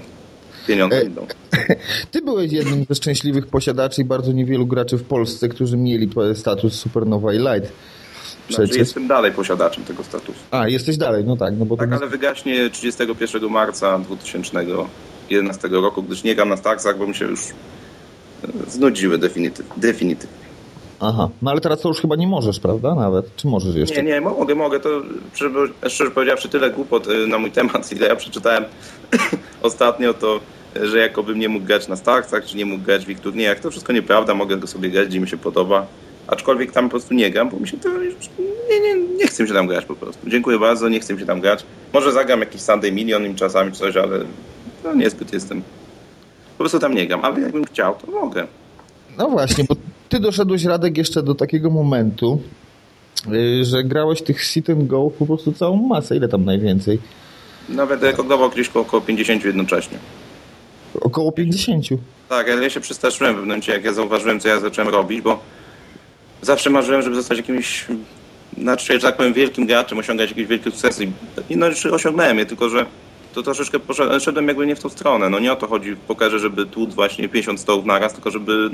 [0.67, 1.27] Pieniądze E, idą.
[2.11, 6.73] Ty byłeś jednym ze szczęśliwych posiadaczy i bardzo niewielu graczy w Polsce, którzy mieli status
[6.73, 7.71] Supernowa i Light.
[8.47, 8.77] Znaczy Przecież.
[8.77, 10.39] jestem dalej posiadaczem tego statusu.
[10.51, 15.67] A, jesteś dalej, no tak, no bo to Tak, nie- ale wygaśnie 31 marca 2011
[15.67, 17.51] roku, gdyż nie gram na Starsach, bo mi się już e,
[18.71, 20.42] znudziły definityw, definitywnie.
[21.05, 22.95] Aha, no ale teraz to już chyba nie możesz, prawda?
[22.95, 24.03] Nawet, czy możesz jeszcze?
[24.03, 24.79] Nie, nie, mogę, mogę.
[24.79, 24.89] To
[25.87, 28.65] szczerze, powiedziawszy, tyle głupot y, na mój temat, ile ja przeczytałem
[29.61, 30.39] ostatnio, to
[30.77, 33.59] y, że jakobym nie mógł grać na Starsach, czy nie mógł grać w ich turniejach,
[33.59, 35.85] to wszystko nieprawda, mogę go sobie grać, gdzie mi się podoba.
[36.27, 37.89] Aczkolwiek tam po prostu nie gram, bo mi się to
[38.69, 40.29] nie, nie, nie chcę mi się tam grać po prostu.
[40.29, 41.65] Dziękuję bardzo, nie chcę mi się tam grać.
[41.93, 44.19] Może zagram jakiś Sunday Million im czasami coś, ale
[44.83, 45.61] no niezbyt jestem.
[46.57, 48.47] Po prostu tam nie gram, ale jakbym chciał, to mogę.
[49.17, 49.75] No właśnie, bo
[50.13, 52.41] ty doszedłeś, Radek, jeszcze do takiego momentu,
[53.27, 56.15] yy, że grałeś tych sit and go po prostu całą masę.
[56.17, 56.99] Ile tam najwięcej?
[57.69, 59.97] Nawet rekordował gdzieś koło, koło 50 jednocześnie.
[61.01, 61.85] Około 50.
[62.29, 65.21] Tak, ale ja się przestraszyłem w pewnym momencie, jak ja zauważyłem, co ja zacząłem robić,
[65.21, 65.39] bo
[66.41, 67.85] zawsze marzyłem, żeby zostać jakimś,
[68.57, 71.07] znaczy, że tak powiem, wielkim graczem, osiągać jakieś wielkie sukcesy.
[71.49, 72.85] I no, osiągnąłem je, tylko że
[73.33, 75.29] to troszeczkę poszedłem, szedłem jakby nie w tą stronę.
[75.29, 78.69] No nie o to chodzi w pokerze, żeby tłuc właśnie 50 stołów naraz, tylko żeby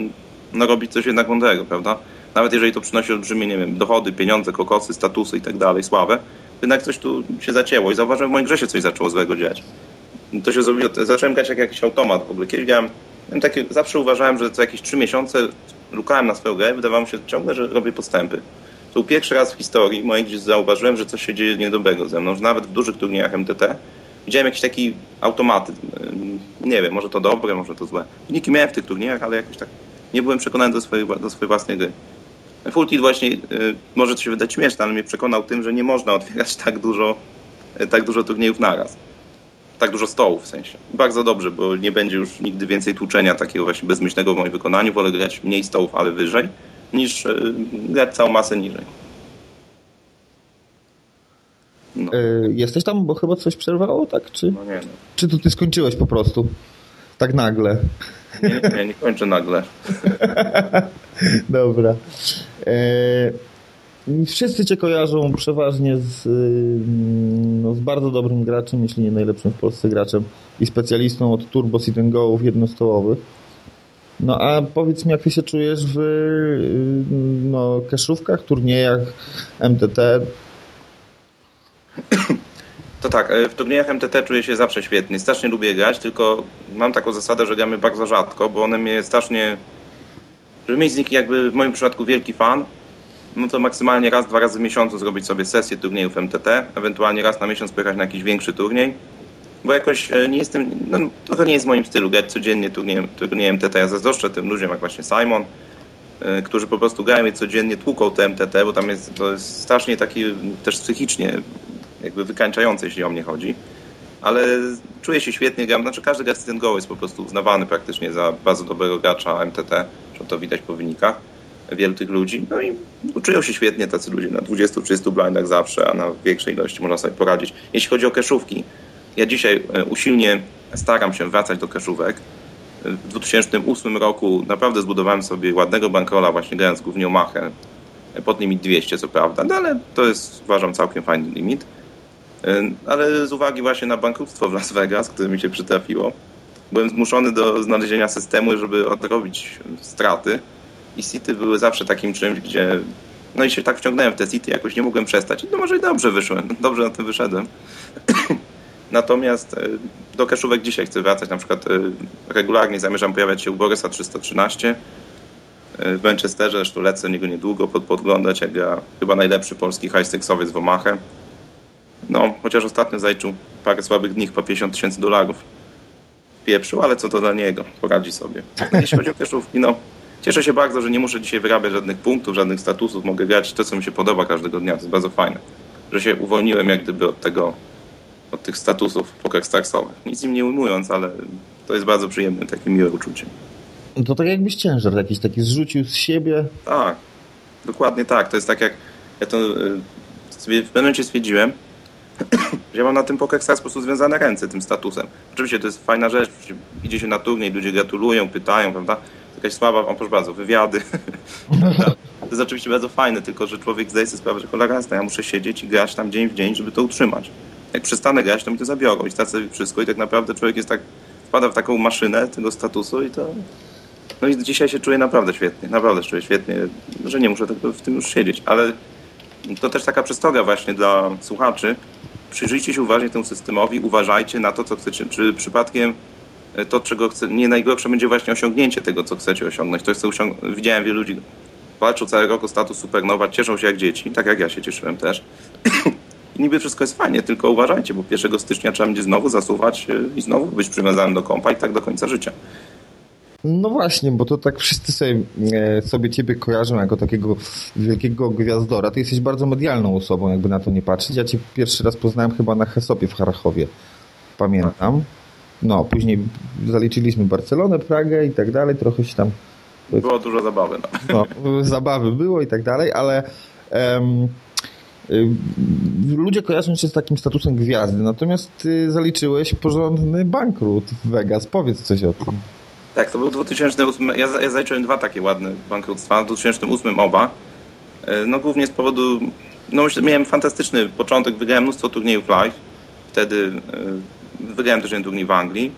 [0.54, 1.98] no, robić coś jednak mądrego, prawda?
[2.36, 6.20] Nawet jeżeli to przynosi olbrzymie, nie wiem, dochody, pieniądze, kokosy, statusy i tak dalej, sławę,
[6.62, 9.64] jednak coś tu się zacięło i zauważyłem, w moim grze się coś zaczęło złego dziać
[10.44, 12.48] to się zrobiło, zacząłem grać jak jakiś automat w ogóle.
[12.48, 12.90] Kiedyś miałem,
[13.30, 15.40] miałem takie, zawsze uważałem, że co jakieś trzy miesiące
[15.92, 18.42] lukałem na swoją grę i wydawało mi się ciągle, że robię postępy.
[18.88, 22.20] To był pierwszy raz w historii mojej, gdzie zauważyłem, że coś się dzieje niedobrego ze
[22.20, 23.76] mną, że nawet w dużych turniejach MTT
[24.26, 25.88] widziałem jakiś taki automatyzm.
[26.62, 28.04] Nie wiem, może to dobre, może to złe.
[28.28, 29.70] Wyniki miałem w tych turniejach, ale jakoś tak
[30.14, 31.92] nie byłem przekonany do swojej, do swojej własnej gry.
[32.72, 33.40] Full Tilt właśnie, y,
[33.96, 37.16] może to się wydać śmieszne, ale mnie przekonał tym, że nie można otwierać tak dużo,
[37.82, 38.98] y, tak dużo turniejów naraz
[39.80, 40.78] tak dużo stołów w sensie.
[40.94, 44.94] Bardzo dobrze, bo nie będzie już nigdy więcej tłuczenia takiego właśnie bezmyślnego w moim wykonaniu.
[44.94, 46.48] Wolę grać mniej stołów, ale wyżej,
[46.94, 47.54] niż yy,
[47.90, 48.86] grać całą masę niżej.
[51.96, 52.12] No,
[52.50, 54.32] jesteś tam, bo chyba coś przerwało, tak?
[54.32, 54.88] Czy, no nie, no.
[55.16, 56.48] czy to ty skończyłeś po prostu?
[57.20, 57.78] Tak nagle.
[58.44, 59.64] Nie, nie, nie kończę nagle.
[61.50, 61.96] Dobra.
[62.68, 63.32] E,
[64.26, 66.30] wszyscy cię kojarzą przeważnie z, y,
[67.64, 70.24] no, z bardzo dobrym graczem, jeśli nie najlepszym w Polsce graczem
[70.60, 73.20] i specjalistą od turbo sit go'ów jednostołowych.
[74.20, 79.00] No a powiedz mi, jak ty się czujesz w y, no, keszówkach, turniejach
[79.60, 80.00] MTT?
[83.02, 85.20] To tak, e, w turniejach MTT czuję się zawsze świetnie.
[85.20, 86.44] Strasznie lubię grać, tylko
[86.76, 89.58] mam taką zasadę, że gramy bardzo rzadko, bo one mnie strasznie...
[90.68, 92.66] Żeby mieć z nich jakby w moim przypadku wielki fan,
[93.36, 97.40] no to maksymalnie raz, dwa razy w miesiącu zrobić sobie sesję turniejów MTT, ewentualnie raz
[97.40, 98.94] na miesiąc pojechać na jakiś większy turniej,
[99.66, 103.54] bo jakoś e, nie jestem, no trochę nie jest moim stylu grać codziennie turnieje, turnieje
[103.54, 103.80] MTT.
[103.80, 105.46] Ja zazdroszczę tym ludziom jak właśnie Simon,
[106.22, 109.62] e, którzy po prostu grają i codziennie tłuką te MTT, bo tam jest, to jest
[109.62, 110.24] strasznie taki
[110.64, 111.42] też psychicznie
[112.04, 113.56] jakby wykańczające, jeśli o mnie chodzi.
[114.22, 114.46] Ale
[115.02, 118.64] czuję się świetnie, gram, znaczy każdy Sit Go jest po prostu uznawany praktycznie za bardzo
[118.64, 119.86] dobrego gracza MTT,
[120.20, 121.22] że to widać po wynikach
[121.72, 122.46] wielu tych ludzi.
[122.50, 122.76] No i
[123.22, 127.14] czują się świetnie tacy ludzie na 20-30 blindach zawsze, a na większej ilości można sobie
[127.14, 127.54] poradzić.
[127.74, 128.64] Jeśli chodzi o keszówki,
[129.18, 130.42] ja dzisiaj e, usilnie
[130.76, 132.16] staram się wracać do keszówek.
[132.86, 137.52] W 2008 roku naprawdę zbudowałem sobie ładnego bankrola właśnie grając głównie o machę.
[138.26, 141.66] Pod limit 200 co prawda, no ale to jest uważam całkiem fajny limit.
[142.44, 146.12] E, Ale z uwagi właśnie na bankructwo w Las Vegas, które mi się przytrafiło,
[146.72, 150.40] byłem zmuszony do znalezienia systemu, żeby odrobić straty.
[150.98, 152.80] I City były zawsze takim czymś, gdzie
[153.36, 155.46] no i się tak wciągnąłem w te City, jakoś nie mogłem przestać.
[155.52, 157.48] No może i dobrze wyszłem, dobrze na tym wyszedłem.
[158.92, 159.68] Natomiast e,
[160.18, 161.30] do kaszówek dzisiaj chcę wracać.
[161.30, 161.80] Na przykład e,
[162.30, 164.76] regularnie zamierzam pojawiać się u Borysa 313
[165.80, 166.58] e, w Manchesterze.
[166.58, 170.98] Zresztą lecę niego niedługo pod, podglądać, jak gra chyba najlepszy polski high-stakesowiec w Omaha.
[172.10, 173.34] No, chociaż ostatnio zajczył
[173.66, 175.44] parę słabych dni, po 50 tysięcy dolarów.
[176.46, 177.64] Pieprzył, ale co to dla niego?
[177.82, 178.42] Poradzi sobie.
[178.82, 179.76] Jeśli chodzi o kaszówki, no
[180.22, 183.64] Cieszę się bardzo, że nie muszę dzisiaj wyrabiać żadnych punktów, żadnych statusów, mogę grać to,
[183.64, 185.40] co mi się podoba każdego dnia, to jest bardzo fajne.
[185.92, 187.54] Że się uwolniłem jak gdyby od tego,
[188.32, 189.96] od tych statusów pokerstarsowych.
[190.06, 191.12] Nic im nie ujmując, ale
[191.68, 193.26] to jest bardzo przyjemne, takie miłe uczucie.
[193.98, 196.46] No to tak jakbyś ciężar jakiś taki zrzucił z siebie.
[196.66, 196.96] Tak,
[197.66, 198.30] dokładnie tak.
[198.30, 198.74] To jest tak jak
[199.20, 199.82] ja to y,
[200.40, 201.52] w pewnym momencie stwierdziłem,
[202.74, 205.08] ja mam na tym PokerStars po prostu związane ręce tym statusem.
[205.34, 206.30] Oczywiście to jest fajna rzecz,
[206.84, 208.98] idzie się na turniej, ludzie gratulują, pytają, prawda?
[209.36, 210.82] Jakaś słaba, o proszę bardzo, wywiady.
[212.20, 215.04] to jest oczywiście bardzo fajne, tylko że człowiek zdaje sobie sprawę, że cholera jasna, ja
[215.04, 217.32] muszę siedzieć i grać tam dzień w dzień, żeby to utrzymać.
[217.74, 220.70] Jak przestanę grać, to mi to zabiorą i stracę wszystko i tak naprawdę człowiek jest
[220.70, 220.82] tak,
[221.28, 223.28] wpada w taką maszynę tego statusu i to...
[224.22, 226.56] No i dzisiaj się czuję naprawdę świetnie, naprawdę czuję świetnie,
[227.06, 228.72] że nie muszę w tym już siedzieć, ale
[229.62, 231.76] to też taka przestroga właśnie dla słuchaczy.
[232.32, 235.06] Przyjrzyjcie się uważnie temu systemowi, uważajcie na to, co chcecie.
[235.06, 235.94] Czy przypadkiem
[236.70, 239.84] to, czego chce, nie najgorsze będzie właśnie osiągnięcie tego, co chcecie osiągnąć.
[239.84, 241.22] To chcę osiąg- Widziałem wielu ludzi,
[241.80, 244.98] walczą cały rok o status supernowa, cieszą się jak dzieci, tak jak ja się cieszyłem
[244.98, 245.24] też.
[246.36, 250.22] I niby wszystko jest fajnie, tylko uważajcie, bo 1 stycznia trzeba będzie znowu zasuwać i
[250.22, 252.32] znowu być przywiązany do kompa i tak do końca życia.
[253.44, 255.22] No właśnie, bo to tak wszyscy sobie,
[255.54, 257.36] e, sobie ciebie kojarzą jako takiego
[257.76, 258.92] wielkiego gwiazdora.
[258.92, 261.16] Ty jesteś bardzo medialną osobą, jakby na to nie patrzeć.
[261.18, 263.68] Ja cię pierwszy raz poznałem chyba na Hesopie w Harachowie.
[264.38, 265.04] Pamiętam.
[265.64, 266.20] No, później
[266.68, 268.76] zaliczyliśmy Barcelonę, Pragę i tak dalej.
[268.76, 269.32] Trochę się tam...
[269.90, 270.78] Było dużo zabawy.
[271.14, 273.24] No, no zabawy było i tak dalej, ale...
[273.72, 274.28] Um,
[276.18, 281.48] Ludzie kojarzą się z takim statusem gwiazdy, natomiast ty zaliczyłeś porządny bankrut w Vegas.
[281.48, 282.34] Powiedz coś o tym.
[283.00, 284.08] Tak, to był 2008.
[284.08, 286.24] Ja, ja zaliczyłem dwa takie ładne bankructwa.
[286.24, 287.30] W 2008 oba.
[288.28, 289.20] No głównie z powodu.
[289.72, 292.54] No myślę, miałem fantastyczny początek, wygrałem mnóstwo turniejów live.
[293.08, 293.52] Wtedy
[294.40, 295.72] wygrałem też jeden turniej w Anglii.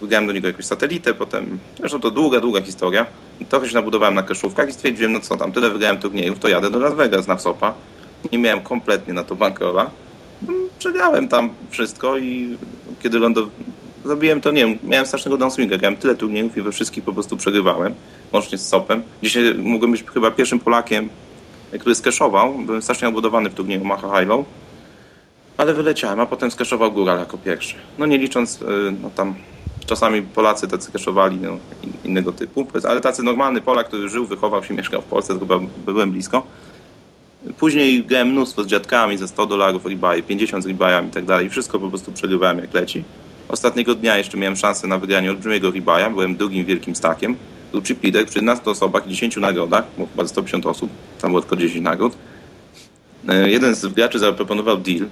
[0.00, 1.58] Wygrałem do niego jakąś satelitę, potem.
[1.78, 3.06] Zresztą to długa, długa historia.
[3.48, 6.70] Trochę się nabudowałem na kaszówkach i stwierdziłem, no co tam, tyle wygrałem turniejów, to jadę
[6.70, 7.74] do Las Vegas na Wsopa.
[8.32, 9.90] Nie miałem kompletnie na to bankrola.
[10.78, 12.56] Przegrałem tam wszystko i
[13.02, 13.67] kiedy lądowałem
[14.04, 17.36] zrobiłem to, nie wiem, miałem strasznego downswinga, grałem tyle turniejów i we wszystkich po prostu
[17.36, 17.94] przegrywałem,
[18.32, 19.02] łącznie z Sopem.
[19.22, 21.08] Dzisiaj mogłem być chyba pierwszym Polakiem,
[21.80, 24.46] który skeszował, byłem strasznie odbudowany w turnieju Maha High Low,
[25.56, 27.74] ale wyleciałem, a potem skeszował Góral jako pierwszy.
[27.98, 28.60] No nie licząc,
[29.02, 29.34] no tam
[29.86, 31.58] czasami Polacy tacy keszowali no,
[32.04, 36.12] innego typu, ale tacy normalny Polak, który żył, wychował się, mieszkał w Polsce, chyba byłem
[36.12, 36.46] blisko.
[37.58, 41.50] Później grałem mnóstwo z dziadkami za 100 dolarów rebuy, 50 z rebuyami i tak dalej.
[41.50, 43.04] Wszystko po prostu przegrywałem jak leci.
[43.48, 46.10] Ostatniego dnia jeszcze miałem szansę na wygranie olbrzymiego rebuya.
[46.10, 47.36] Byłem drugim wielkim stakiem.
[47.72, 51.40] Był chip leader przy 11 osobach i 10 nagrodach, bo chyba 150 osób, tam było
[51.40, 52.12] tylko 10 nagród.
[53.46, 55.06] Jeden z graczy zaproponował deal,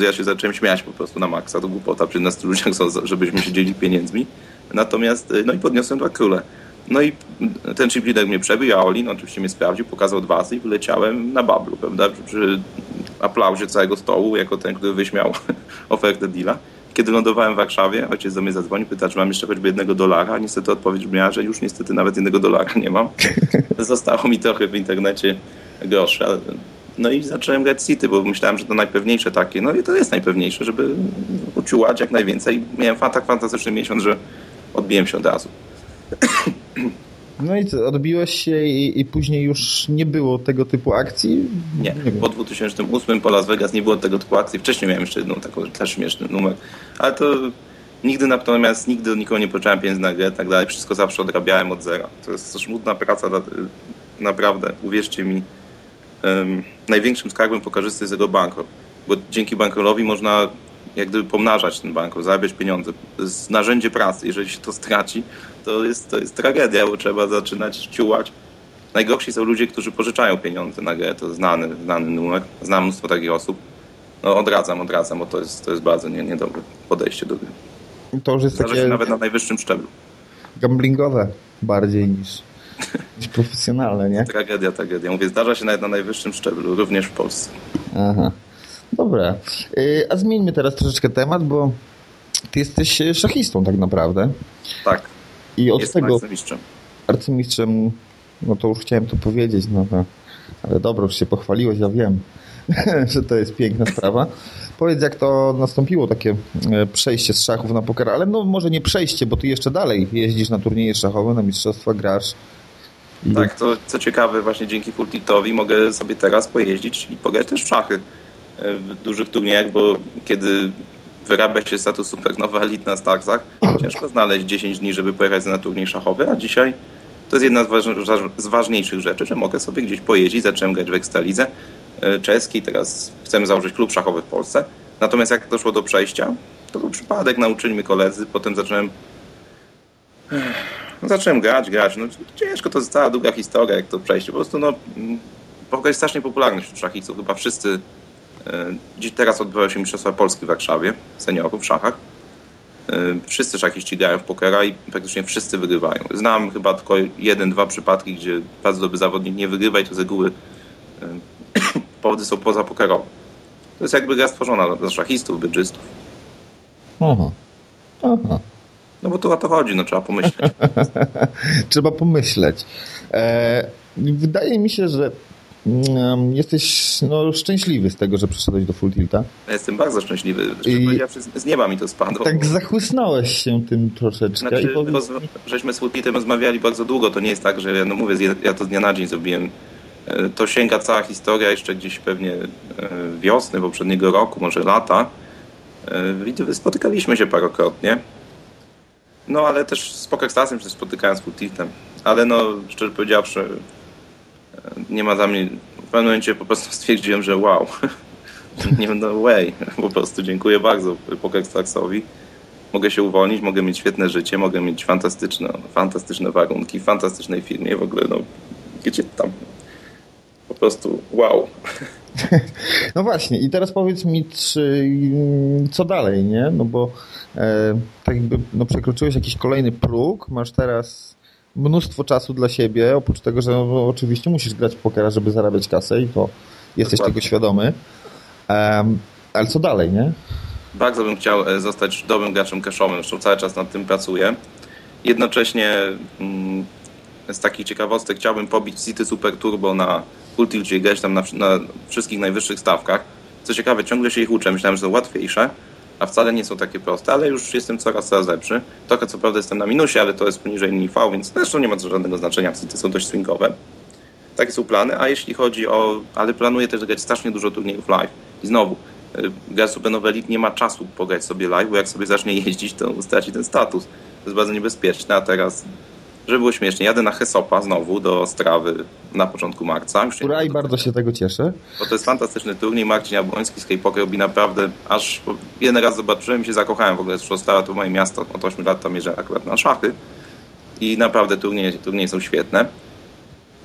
[0.00, 2.74] ja się zacząłem śmiać po prostu na maksa, to głupota przy 11 ludziach,
[3.04, 4.26] żebyśmy się dzielili pieniędzmi.
[4.74, 6.42] Natomiast, no i podniosłem dwa króle.
[6.88, 7.12] No i
[7.76, 11.32] ten chip leader mnie przebił, a Olin oczywiście mnie sprawdził, pokazał dwa razy i wyleciałem
[11.32, 12.60] na bablu, prawda, przy
[13.20, 15.32] aplauzie całego stołu, jako ten, który wyśmiał
[15.88, 16.58] ofertę deala.
[16.94, 20.38] Kiedy lądowałem w Warszawie, ojciec do mnie zadzwonił, pyta, czy mam jeszcze choćby jednego dolara.
[20.38, 23.08] Niestety odpowiedź brzmiała, że już niestety nawet jednego dolara nie mam.
[23.78, 25.36] Zostało mi trochę w internecie
[25.82, 26.24] groszy.
[26.98, 29.62] No i zacząłem grać City, bo myślałem, że to najpewniejsze takie.
[29.62, 30.88] No i to jest najpewniejsze, żeby
[31.54, 32.62] uciułać jak najwięcej.
[32.78, 34.16] Miałem tak fantastyczny miesiąc, że
[34.74, 35.48] odbiłem się od razu.
[37.42, 41.48] No i co, odbiłeś się i, i, później już nie było tego typu akcji?
[41.80, 44.58] Nie, nie po 2008 po Las Vegas nie było tego typu akcji.
[44.58, 46.54] Wcześniej miałem jeszcze jedną taką też śmieszny numer,
[46.98, 47.34] ale to
[48.04, 50.66] nigdy natomiast nigdy nikogo nie poczęłem pieniędzy na grę i tak dalej.
[50.66, 52.08] Wszystko zawsze odrabiałem od zera.
[52.24, 53.30] To jest żmudna praca,
[54.20, 55.42] naprawdę, uwierzcie mi.
[56.24, 58.64] Um, największym skarbem pokażysty jest jego bankrol,
[59.08, 60.48] bo dzięki bankrolowi można
[60.96, 62.92] jak gdyby pomnażać ten bankrol, zarabiać pieniądze.
[63.16, 64.26] To jest narzędzie pracy.
[64.26, 65.22] Jeżeli się to straci,
[65.64, 68.32] to jest, to jest tragedia, bo trzeba zaczynać ciułać.
[68.94, 71.14] Najgorsi są ludzie, którzy pożyczają pieniądze na grę.
[71.14, 72.42] To znany, znany numer.
[72.62, 73.58] Znam mnóstwo takich osób.
[74.22, 77.48] No odradzam, odradzam, bo to jest, to jest bardzo nie, niedobre podejście do gry.
[78.24, 79.86] To już jest Zdarza takie się nawet na najwyższym szczeblu.
[80.56, 81.28] gamblingowe
[81.62, 82.42] bardziej niż,
[83.18, 84.24] niż profesjonalne, nie?
[84.24, 85.10] Tragedia, tragedia.
[85.10, 87.50] Mówię, zdarza się nawet na najwyższym szczeblu, również w Polsce.
[87.96, 88.32] Aha.
[88.92, 89.34] Dobra.
[89.76, 91.72] Yy, a zmieńmy teraz troszeczkę temat, bo
[92.50, 94.28] ty jesteś szachistą tak naprawdę.
[94.84, 95.02] Tak.
[95.56, 96.58] I od Jestem tego arcymistrzem.
[97.06, 97.90] arcymistrzem,
[98.42, 100.04] no to już chciałem to powiedzieć, no to,
[100.62, 102.20] ale dobra, już się pochwaliłeś, ja wiem,
[103.14, 104.26] że to jest piękna sprawa.
[104.78, 106.36] Powiedz, jak to nastąpiło takie
[106.72, 110.08] e, przejście z szachów na poker, ale no może nie przejście, bo ty jeszcze dalej
[110.12, 112.34] jeździsz na turnieje szachowe, na mistrzostwa, grasz.
[113.34, 117.68] Tak, to co ciekawe, właśnie dzięki Fultitowi mogę sobie teraz pojeździć i pograć też w
[117.68, 118.00] szachy
[118.58, 120.70] w dużych turniejach, bo kiedy
[121.26, 123.44] wyrabia się status supernowa elit na Starsach,
[123.80, 126.74] ciężko znaleźć 10 dni, żeby pojechać na turniej szachowy, a dzisiaj
[127.30, 127.68] To jest jedna z,
[128.36, 131.46] z ważniejszych rzeczy, że mogę sobie gdzieś pojeździć, zacząłem grać w Ekstralidze
[132.00, 134.64] e, czeskiej, teraz chcemy założyć klub szachowy w Polsce.
[135.00, 136.34] Natomiast jak doszło do przejścia,
[136.72, 138.90] to był przypadek, nauczyli mnie koledzy, potem zacząłem
[141.02, 141.96] no, zacząłem grać, grać.
[141.96, 142.04] No,
[142.36, 144.32] ciężko, to jest cała długa historia, jak to przejście.
[144.32, 144.72] Po prostu, no,
[145.70, 147.16] poker jest strasznie popularny wśród szachistów.
[147.16, 147.80] Chyba wszyscy,
[148.98, 151.96] dziś teraz odbywają się Mistrzostwa Polski w Warszawie, seniorów w szachach.
[152.88, 152.94] E,
[153.26, 156.04] wszyscy szachiści grają w pokera i praktycznie wszyscy wygrywają.
[156.14, 159.98] Znam chyba tylko jeden, dwa przypadki, gdzie bardzo dobry zawodnik nie wygrywa i to z
[159.98, 160.32] reguły
[161.02, 161.06] e,
[162.02, 163.04] powody są pozapokerowe.
[163.78, 165.82] To jest jakby gra stworzona dla szachistów, bydżystów.
[167.00, 167.30] Aha.
[168.02, 168.38] Aha.
[169.02, 170.52] No bo tu o to chodzi, no trzeba pomyśleć.
[171.70, 172.64] trzeba pomyśleć.
[173.12, 175.10] E, wydaje mi się, że
[176.32, 179.24] jesteś no, szczęśliwy z tego, że przyszedłeś do Full Tilta.
[179.46, 180.46] Ja jestem bardzo szczęśliwy.
[180.66, 181.00] I-
[181.40, 182.24] Z nieba mi to spadło.
[182.24, 184.36] Tak zachłysnąłeś się tym troszeczkę.
[184.36, 185.10] Znaczy, powiedz roz,
[185.46, 188.64] żeśmy z Woodpitem rozmawiali bardzo długo, to nie jest tak, że no mówię, ja to
[188.64, 189.50] z dnia na dzień zrobiłem.
[190.06, 192.48] E, To sięga cała historia jeszcze gdzieś pewnie e,
[193.20, 195.10] wiosny poprzedniego roku, może lata.
[196.48, 197.98] E, spotykaliśmy się parokrotnie.
[199.28, 201.68] No ale też z Pokerstasem się spotykałem z Woodpitem.
[202.04, 203.48] Ale no, szczerze powiedziawszy,
[204.90, 205.48] nie ma za mnie...
[205.76, 207.66] W pewnym momencie po prostu stwierdziłem, że wow,
[208.78, 212.02] nie no way, po prostu dziękuję bardzo Pokerstasowi
[212.72, 217.76] mogę się uwolnić, mogę mieć świetne życie, mogę mieć fantastyczne, fantastyczne warunki, w fantastycznej firmie,
[217.76, 218.16] w ogóle no,
[218.84, 219.30] gdzie tam
[220.48, 221.46] po prostu wow.
[222.94, 224.90] No właśnie, i teraz powiedz mi, czy,
[225.72, 226.50] co dalej, nie?
[226.52, 226.90] No bo
[227.36, 231.16] e, tak jakby no, przekroczyłeś jakiś kolejny próg, masz teraz
[231.56, 235.68] mnóstwo czasu dla siebie, oprócz tego, że no, oczywiście musisz grać w pokera, żeby zarabiać
[235.68, 236.28] kasę i to
[236.76, 237.14] jesteś Dokładnie.
[237.14, 237.72] tego świadomy.
[238.48, 238.98] Em,
[239.32, 240.12] ale co dalej, nie?
[240.74, 244.34] Bardzo bym chciał e, zostać dobrym graczem cashowym, zresztą cały czas nad tym pracuję.
[245.04, 245.76] Jednocześnie
[246.20, 246.64] mm,
[247.28, 250.02] z takich ciekawostek chciałbym pobić City Super Turbo na
[250.36, 253.04] Ultilcie i grać tam na, na wszystkich najwyższych stawkach.
[253.44, 255.50] Co ciekawe, ciągle się ich uczę, myślałem, że są łatwiejsze,
[256.02, 258.60] a wcale nie są takie proste, ale już jestem coraz, coraz lepszy.
[258.88, 261.76] Trochę co prawda jestem na minusie, ale to jest poniżej NIV, więc zresztą nie ma
[261.76, 263.52] to żadnego znaczenia, City są dość swingowe.
[264.36, 266.00] Takie są plany, a jeśli chodzi o...
[266.14, 268.10] Ale planuję też grać strasznie dużo turniejów live.
[268.42, 268.76] I znowu,
[269.18, 272.74] y, gra Supernowa Elite nie ma czasu pograć sobie live, bo jak sobie zacznie jeździć,
[272.74, 273.84] to straci ten status.
[273.84, 275.64] To jest bardzo niebezpieczne, a teraz,
[276.26, 280.04] żeby było śmiesznie, jadę na Hesopa znowu do Strawy na początku marca.
[280.04, 281.52] Już Ura i bardzo się tego cieszę.
[281.78, 282.84] bo to jest fantastyczny turniej.
[282.84, 285.22] Marcin Jabłoński z K-Poker robi naprawdę, aż
[285.60, 287.18] jeden raz zobaczyłem i się zakochałem w ogóle.
[287.18, 289.92] Zresztą Stara to moje miasto, od 8 lat tam jeżdżę akurat na szachy.
[290.80, 292.66] I naprawdę turnieje, turnieje są świetne.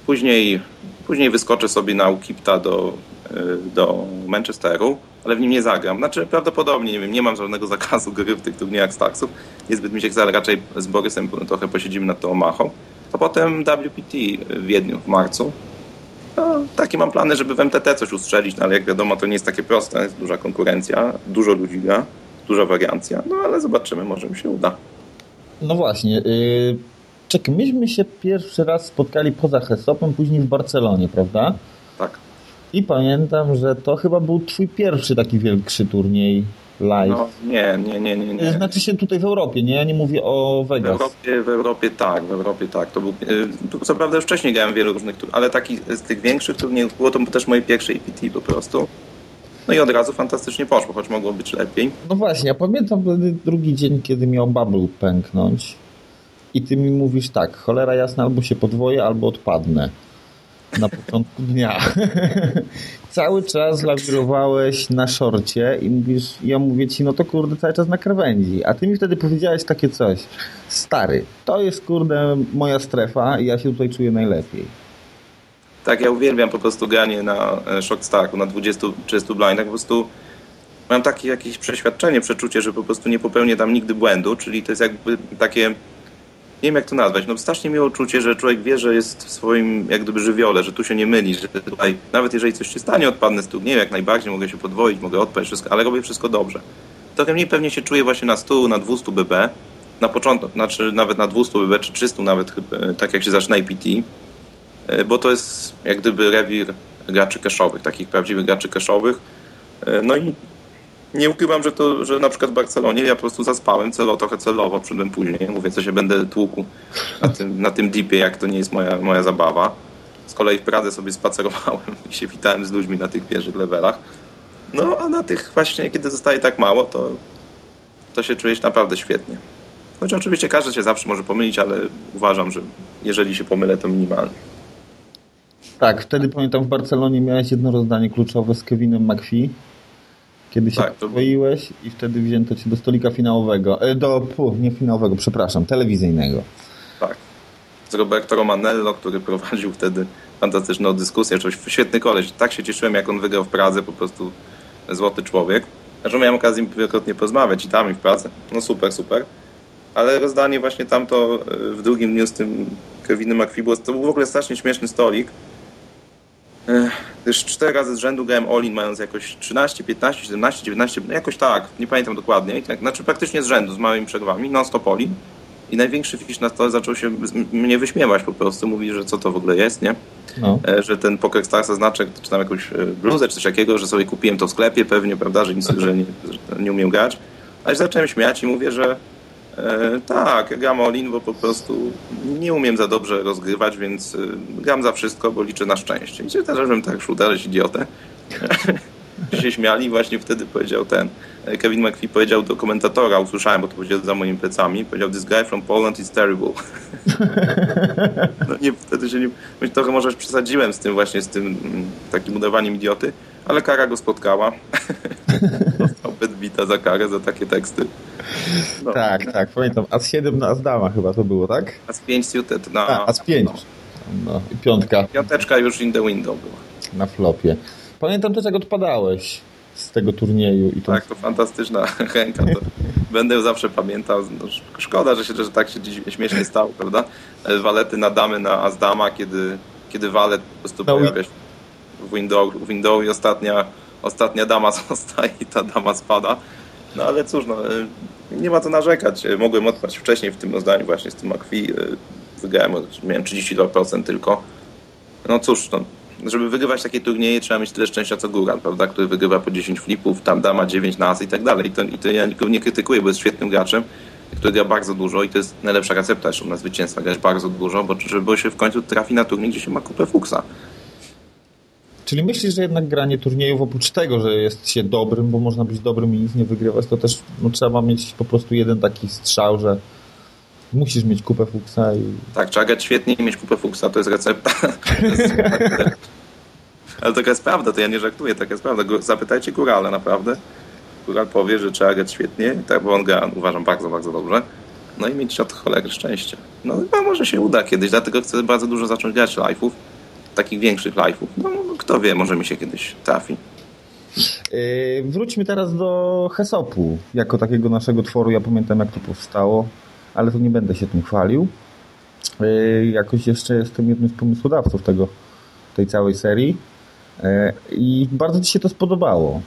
[0.06, 0.62] Później,
[1.08, 2.94] później wyskoczę sobie na Ukipta do,
[3.32, 3.36] y,
[3.76, 5.98] do Manchesteru, ale w nim nie zagram.
[5.98, 9.30] Znaczy prawdopodobnie, nie wiem, nie mam żadnego zakazu gry w tych turniejach Starsów.
[9.70, 12.70] Niezbyt mi się chce, ale raczej z Borysem trochę posiedzimy nad tą Omachą.
[13.12, 14.18] To potem WPT
[14.50, 15.52] w Wiedniu w marcu.
[16.38, 19.34] No, takie mam plany, żeby w MTT coś ustrzelić, no ale jak wiadomo, to nie
[19.34, 22.06] jest takie proste, jest duża konkurencja, dużo ludzi gra,
[22.48, 24.76] duża wariancja, no ale zobaczymy, może mi się uda.
[25.62, 26.16] No właśnie.
[26.16, 26.78] Yy,
[27.28, 31.54] czekaj, myśmy się pierwszy raz spotkali poza Hesopem, później w Barcelonie, prawda?
[31.98, 32.27] Tak.
[32.74, 36.44] I pamiętam, że to chyba był twój pierwszy taki większy turniej
[36.80, 37.10] live.
[37.10, 38.34] No, nie, nie, nie, nie.
[38.34, 38.52] nie.
[38.52, 39.76] Znaczy się tutaj w Europie, nie?
[39.76, 40.92] Ja nie mówię o W Vegas.
[40.92, 42.92] Europie, w Europie tak, w Europie tak.
[42.92, 46.58] To był, y, co prawda już wcześniej grałem wielu różnych, ale taki z tych większych
[46.58, 48.88] turniejów było to też moje pierwsze EPT po prostu.
[49.68, 51.92] No i od razu fantastycznie poszło, choć mogło być lepiej.
[52.10, 53.04] No właśnie, ja pamiętam
[53.46, 55.76] drugi dzień, kiedy miał bubble pęknąć
[56.54, 59.90] i ty mi mówisz tak, cholera jasna, albo się podwoję, albo odpadnę
[60.80, 61.80] na początku dnia.
[63.18, 67.88] cały czas lawirowałeś na szorcie i mówisz, ja mówię ci, no to kurde, cały czas
[67.88, 68.66] na krawędzi.
[68.66, 70.20] A ty mi wtedy powiedziałeś takie coś,
[70.68, 74.66] stary, to jest kurde moja strefa i ja się tutaj czuję najlepiej.
[75.86, 78.92] Tak, ja uwielbiam po prostu granie na e, Shockstaku, na 20-30
[79.36, 79.66] blindach.
[79.66, 80.08] Po prostu
[80.90, 84.72] mam takie jakieś przeświadczenie, przeczucie, że po prostu nie popełnię tam nigdy błędu, czyli to
[84.72, 85.76] jest jakby takie,
[86.64, 89.32] nie wiem jak to nazwać, no strasznie miłe uczucie, że człowiek wie, że jest w
[89.32, 92.80] swoim jak gdyby żywiole, że tu się nie myli, że tutaj, nawet jeżeli coś się
[92.80, 96.30] stanie, odpadnę z turnieju, jak najbardziej, mogę się podwoić, mogę odpaść wszystko, ale robię wszystko
[96.30, 96.60] dobrze.
[97.16, 99.50] Trochę mniej pewnie się czuję właśnie na 100, na 200 BB,
[100.02, 103.58] na początku, znaczy nawet na 200 BB, czy 300 nawet, chyba, tak jak się zaczyna
[103.58, 103.86] IPT,
[104.88, 106.74] E, bo to jest jak gdyby rewir
[107.08, 109.20] graczy cashowych, takich prawdziwych graczy cashowych.
[109.86, 110.34] E, No i
[111.14, 114.38] nie ukrywam, że to, że na przykład w Barcelonie ja po prostu zaspałem celo, trochę
[114.38, 115.50] celowo, przyszedłem później.
[115.50, 116.66] Mówię, co się będę tłukł
[117.22, 119.76] na tym, na tym dipie, jak to nie jest moja, moja zabawa.
[120.28, 124.00] Z kolei w Pradze sobie spacerowałem i się witałem z ludźmi na tych pierwszych levelach.
[124.74, 127.10] No a na tych właśnie, kiedy zostaje tak mało, to,
[128.14, 129.38] to się czujesz naprawdę świetnie.
[130.00, 131.78] Choć oczywiście każdy się zawsze może pomylić, ale
[132.16, 132.62] uważam, że
[133.04, 134.34] jeżeli się pomylę, to minimalnie.
[135.80, 139.50] Tak, wtedy pamiętam w Barcelonie miałeś jedno rozdanie kluczowe z Kevinem McPhee.
[140.58, 140.94] Kiedy się Tak,
[141.84, 143.82] i wtedy wzięto cię do stolika finałowego.
[143.82, 146.44] E, do, pu, nie finałowego, przepraszam, telewizyjnego.
[147.00, 147.18] Tak.
[147.90, 150.06] Z Roberto Romanello, który prowadził wtedy
[150.40, 151.40] fantastyczną dyskusję.
[151.40, 152.32] Coś świetny koleś.
[152.32, 154.32] Tak się cieszyłem, jak on wygrał w Pradze, po prostu
[154.90, 155.64] złoty człowiek.
[156.02, 158.30] Zresztą miałem okazję wielokrotnie porozmawiać i tam, i w Pradze.
[158.52, 159.26] No super, super.
[159.96, 162.66] Ale rozdanie właśnie tamto e, w drugim dniu z tym
[163.08, 165.28] Kevinem było, to był w ogóle strasznie śmieszny stolik.
[167.26, 171.38] Już cztery razy z rzędu grałem All-in, mając jakoś 13, 15, 17, 19, no jakoś
[171.38, 172.62] tak, nie pamiętam dokładnie.
[172.62, 175.10] Tak, Znaczy praktycznie z rzędu, z małymi przerwami, non-stop All-in.
[175.72, 177.12] I największy fisz na stole zaczął się
[177.52, 178.68] mnie wyśmiewać po prostu.
[178.68, 179.96] Mówi, że co to w ogóle jest, nie?
[180.38, 180.60] No.
[180.68, 183.88] E, Że ten Poker Stars znaczek, czy tam jakąś e, bluzę, czy coś takiego, że
[183.88, 186.06] sobie kupiłem to w sklepie pewnie, prawda, że nic, że nie,
[186.56, 187.18] że nie umiem grać.
[187.64, 188.96] Ale zacząłem śmiać i mówię, że
[189.58, 191.92] e, tak, gram all-in, bo po prostu
[192.40, 194.18] nie umiem za dobrze rozgrywać, więc e,
[194.62, 196.30] gram za wszystko, bo liczę na szczęście.
[196.30, 197.86] Się też, żebym tak uderzyć idiotę.
[199.42, 201.10] się śmiali właśnie wtedy powiedział ten
[201.46, 205.24] e, Kevin McPhee powiedział do komentatora, usłyszałem, bo to powiedział za moimi plecami, powiedział this
[205.26, 206.50] guy from Poland is terrible.
[208.50, 209.30] No nie, wtedy się nie...
[209.62, 213.12] Myślę, trochę może przesadziłem z tym właśnie, z tym mm, takim udawaniem idioty,
[213.46, 214.52] ale kara go spotkała.
[215.80, 217.86] Dostał bedbita za karę, za takie teksty.
[218.84, 218.94] No.
[218.94, 219.86] Tak, tak, pamiętam.
[219.86, 221.72] As-7 na Asdama chyba to było, tak?
[221.88, 222.88] A z 5 suited na...
[222.88, 223.44] A, As-5.
[223.44, 223.54] No.
[224.26, 226.56] No, i piątka Piąteczka już in the window była.
[226.94, 227.56] na flopie.
[228.00, 229.42] Pamiętam też, jak odpadałeś
[229.76, 230.70] z tego turnieju.
[230.70, 231.86] i to Tak, to fantastyczna
[232.16, 232.46] ręka.
[232.46, 232.60] To
[233.12, 234.22] będę ją zawsze pamiętał.
[234.22, 234.46] No,
[234.78, 237.04] szkoda, że się że tak się dziś śmiesznie stało, prawda?
[237.46, 239.58] E, Walety na damy na Azdama, kiedy,
[239.90, 241.30] kiedy walet po prostu No pojawia się
[242.00, 243.66] w window, w window i ostatnia,
[244.02, 246.38] ostatnia dama zostaje i ta dama spada.
[246.96, 247.88] No ale cóż, no, e,
[248.32, 249.26] nie ma co narzekać.
[249.26, 251.36] E, Mogłem odpaść wcześniej w tym rozdaniu właśnie z tym e,
[252.42, 252.74] Wygrałem,
[253.04, 254.44] miałem 32% tylko.
[255.30, 255.80] No cóż, no,
[256.26, 259.80] żeby wygrywać takie turnieje trzeba mieć tyle szczęścia co Góral, prawda, który wygrywa po 10
[259.80, 261.68] flipów, tam dama 9 nas i tak dalej.
[261.68, 263.84] I to, I to ja nikogo nie krytykuję, bo jest świetnym graczem,
[264.36, 267.84] który gra bardzo dużo i to jest najlepsza recepta zresztą na zwycięstwa, grać bardzo dużo,
[267.84, 270.44] bo żeby się w końcu trafi na turniej, gdzie się ma kupę fuksa.
[272.06, 275.80] Czyli myślisz, że jednak granie turniejów oprócz tego, że jest się dobrym, bo można być
[275.80, 279.60] dobrym i nic nie wygrywać, to też no, trzeba mieć po prostu jeden taki strzał,
[279.60, 279.78] że
[280.74, 282.04] musisz mieć kupę fuksa i...
[282.34, 284.52] Tak, trzeba grać świetnie i mieć kupę fuksa, to jest recepta.
[287.02, 288.84] Ale taka jest prawda, to ja nie żartuję, taka jest prawda.
[289.00, 290.36] Zapytajcie Górala, naprawdę.
[291.06, 294.42] Góral powie, że trzeba grać świetnie, tak, bo on gra, uważam, bardzo, bardzo dobrze.
[294.98, 296.38] No i mieć od cholery szczęście.
[296.66, 299.70] No chyba może się uda kiedyś, dlatego chcę bardzo dużo zacząć grać live'ów,
[300.36, 301.28] takich większych live'ów.
[301.38, 303.38] No kto wie, może mi się kiedyś trafi.
[304.52, 308.32] Yy, wróćmy teraz do Hesopu, jako takiego naszego tworu.
[308.32, 309.68] Ja pamiętam, jak to powstało,
[310.18, 311.48] ale to nie będę się tym chwalił.
[312.40, 315.08] Yy, jakoś jeszcze jestem jednym z pomysłodawców tego,
[315.76, 316.58] tej całej serii
[317.24, 319.42] yy, i bardzo Ci się to spodobało.